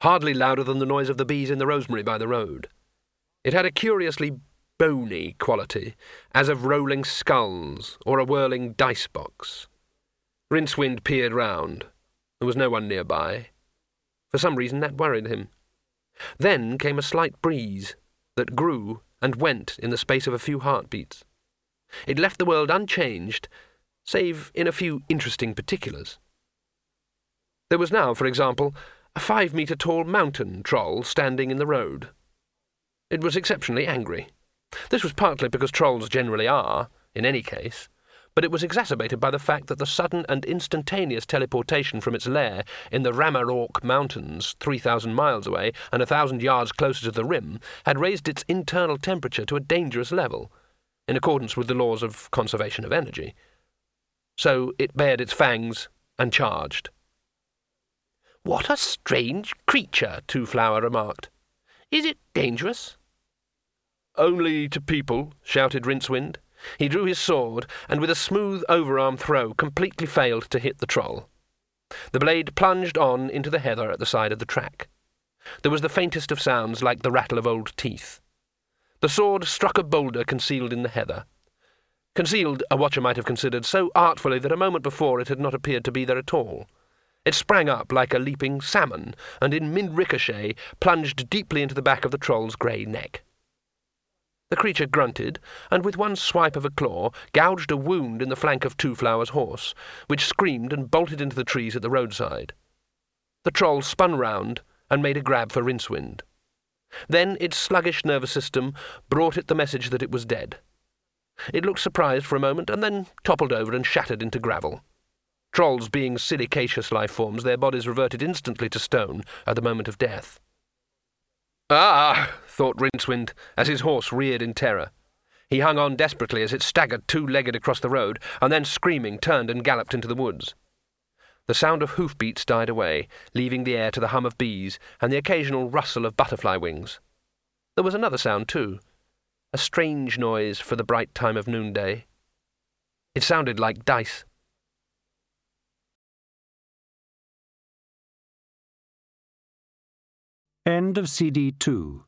[0.02, 2.68] hardly louder than the noise of the bees in the rosemary by the road.
[3.44, 4.38] It had a curiously
[4.80, 5.96] bony quality,
[6.34, 9.68] as of rolling skulls or a whirling dice box.
[10.54, 11.88] Rincewind peered round.
[12.40, 13.48] There was no one nearby.
[14.30, 15.50] For some reason that worried him.
[16.38, 17.96] Then came a slight breeze
[18.36, 21.24] that grew and went in the space of a few heartbeats.
[22.06, 23.48] It left the world unchanged,
[24.06, 26.20] save in a few interesting particulars.
[27.72, 28.76] There was now, for example,
[29.16, 32.10] a five metre tall mountain troll standing in the road.
[33.10, 34.28] It was exceptionally angry.
[34.92, 37.90] This was partly because trolls generally are, in any case,
[38.36, 42.28] but it was exacerbated by the fact that the sudden and instantaneous teleportation from its
[42.28, 47.26] lair in the Ramarok Mountains, 3,000 miles away and a thousand yards closer to the
[47.26, 50.52] rim, had raised its internal temperature to a dangerous level,
[51.08, 53.36] in accordance with the laws of conservation of energy.
[54.38, 56.90] So it bared its fangs and charged.
[58.44, 61.30] What a strange creature, Twoflower remarked.
[61.92, 62.98] Is it dangerous?
[64.16, 66.38] Only to people, shouted Rincewind.
[66.78, 70.86] He drew his sword, and with a smooth overarm throw completely failed to hit the
[70.86, 71.30] troll.
[72.12, 74.88] The blade plunged on into the heather at the side of the track.
[75.62, 78.22] There was the faintest of sounds like the rattle of old teeth.
[79.02, 81.26] The sword struck a boulder concealed in the heather.
[82.16, 85.54] Concealed, a watcher might have considered, so artfully that a moment before it had not
[85.54, 86.68] appeared to be there at all.
[87.26, 91.82] It sprang up like a leaping salmon, and in mid ricochet plunged deeply into the
[91.82, 93.24] back of the troll's grey neck.
[94.54, 95.40] The creature grunted,
[95.72, 99.30] and with one swipe of a claw gouged a wound in the flank of Twoflower's
[99.30, 99.74] horse,
[100.06, 102.54] which screamed and bolted into the trees at the roadside.
[103.46, 104.62] The troll spun round
[104.92, 106.22] and made a grab for Rincewind.
[107.10, 108.76] Then its sluggish nervous system
[109.10, 110.60] brought it the message that it was dead.
[111.52, 114.84] It looked surprised for a moment, and then toppled over and shattered into gravel.
[115.52, 119.98] Trolls being silicaceous life forms, their bodies reverted instantly to stone at the moment of
[119.98, 120.40] death.
[121.76, 124.92] Ah, thought Rincewind, as his horse reared in terror.
[125.50, 129.50] He hung on desperately as it staggered two-legged across the road, and then, screaming, turned
[129.50, 130.54] and galloped into the woods.
[131.48, 135.12] The sound of hoofbeats died away, leaving the air to the hum of bees and
[135.12, 137.00] the occasional rustle of butterfly wings.
[137.76, 138.80] There was another sound, too,
[139.52, 142.06] a strange noise for the bright time of noonday.
[143.16, 144.26] It sounded like dice.
[150.66, 152.06] End of CD 2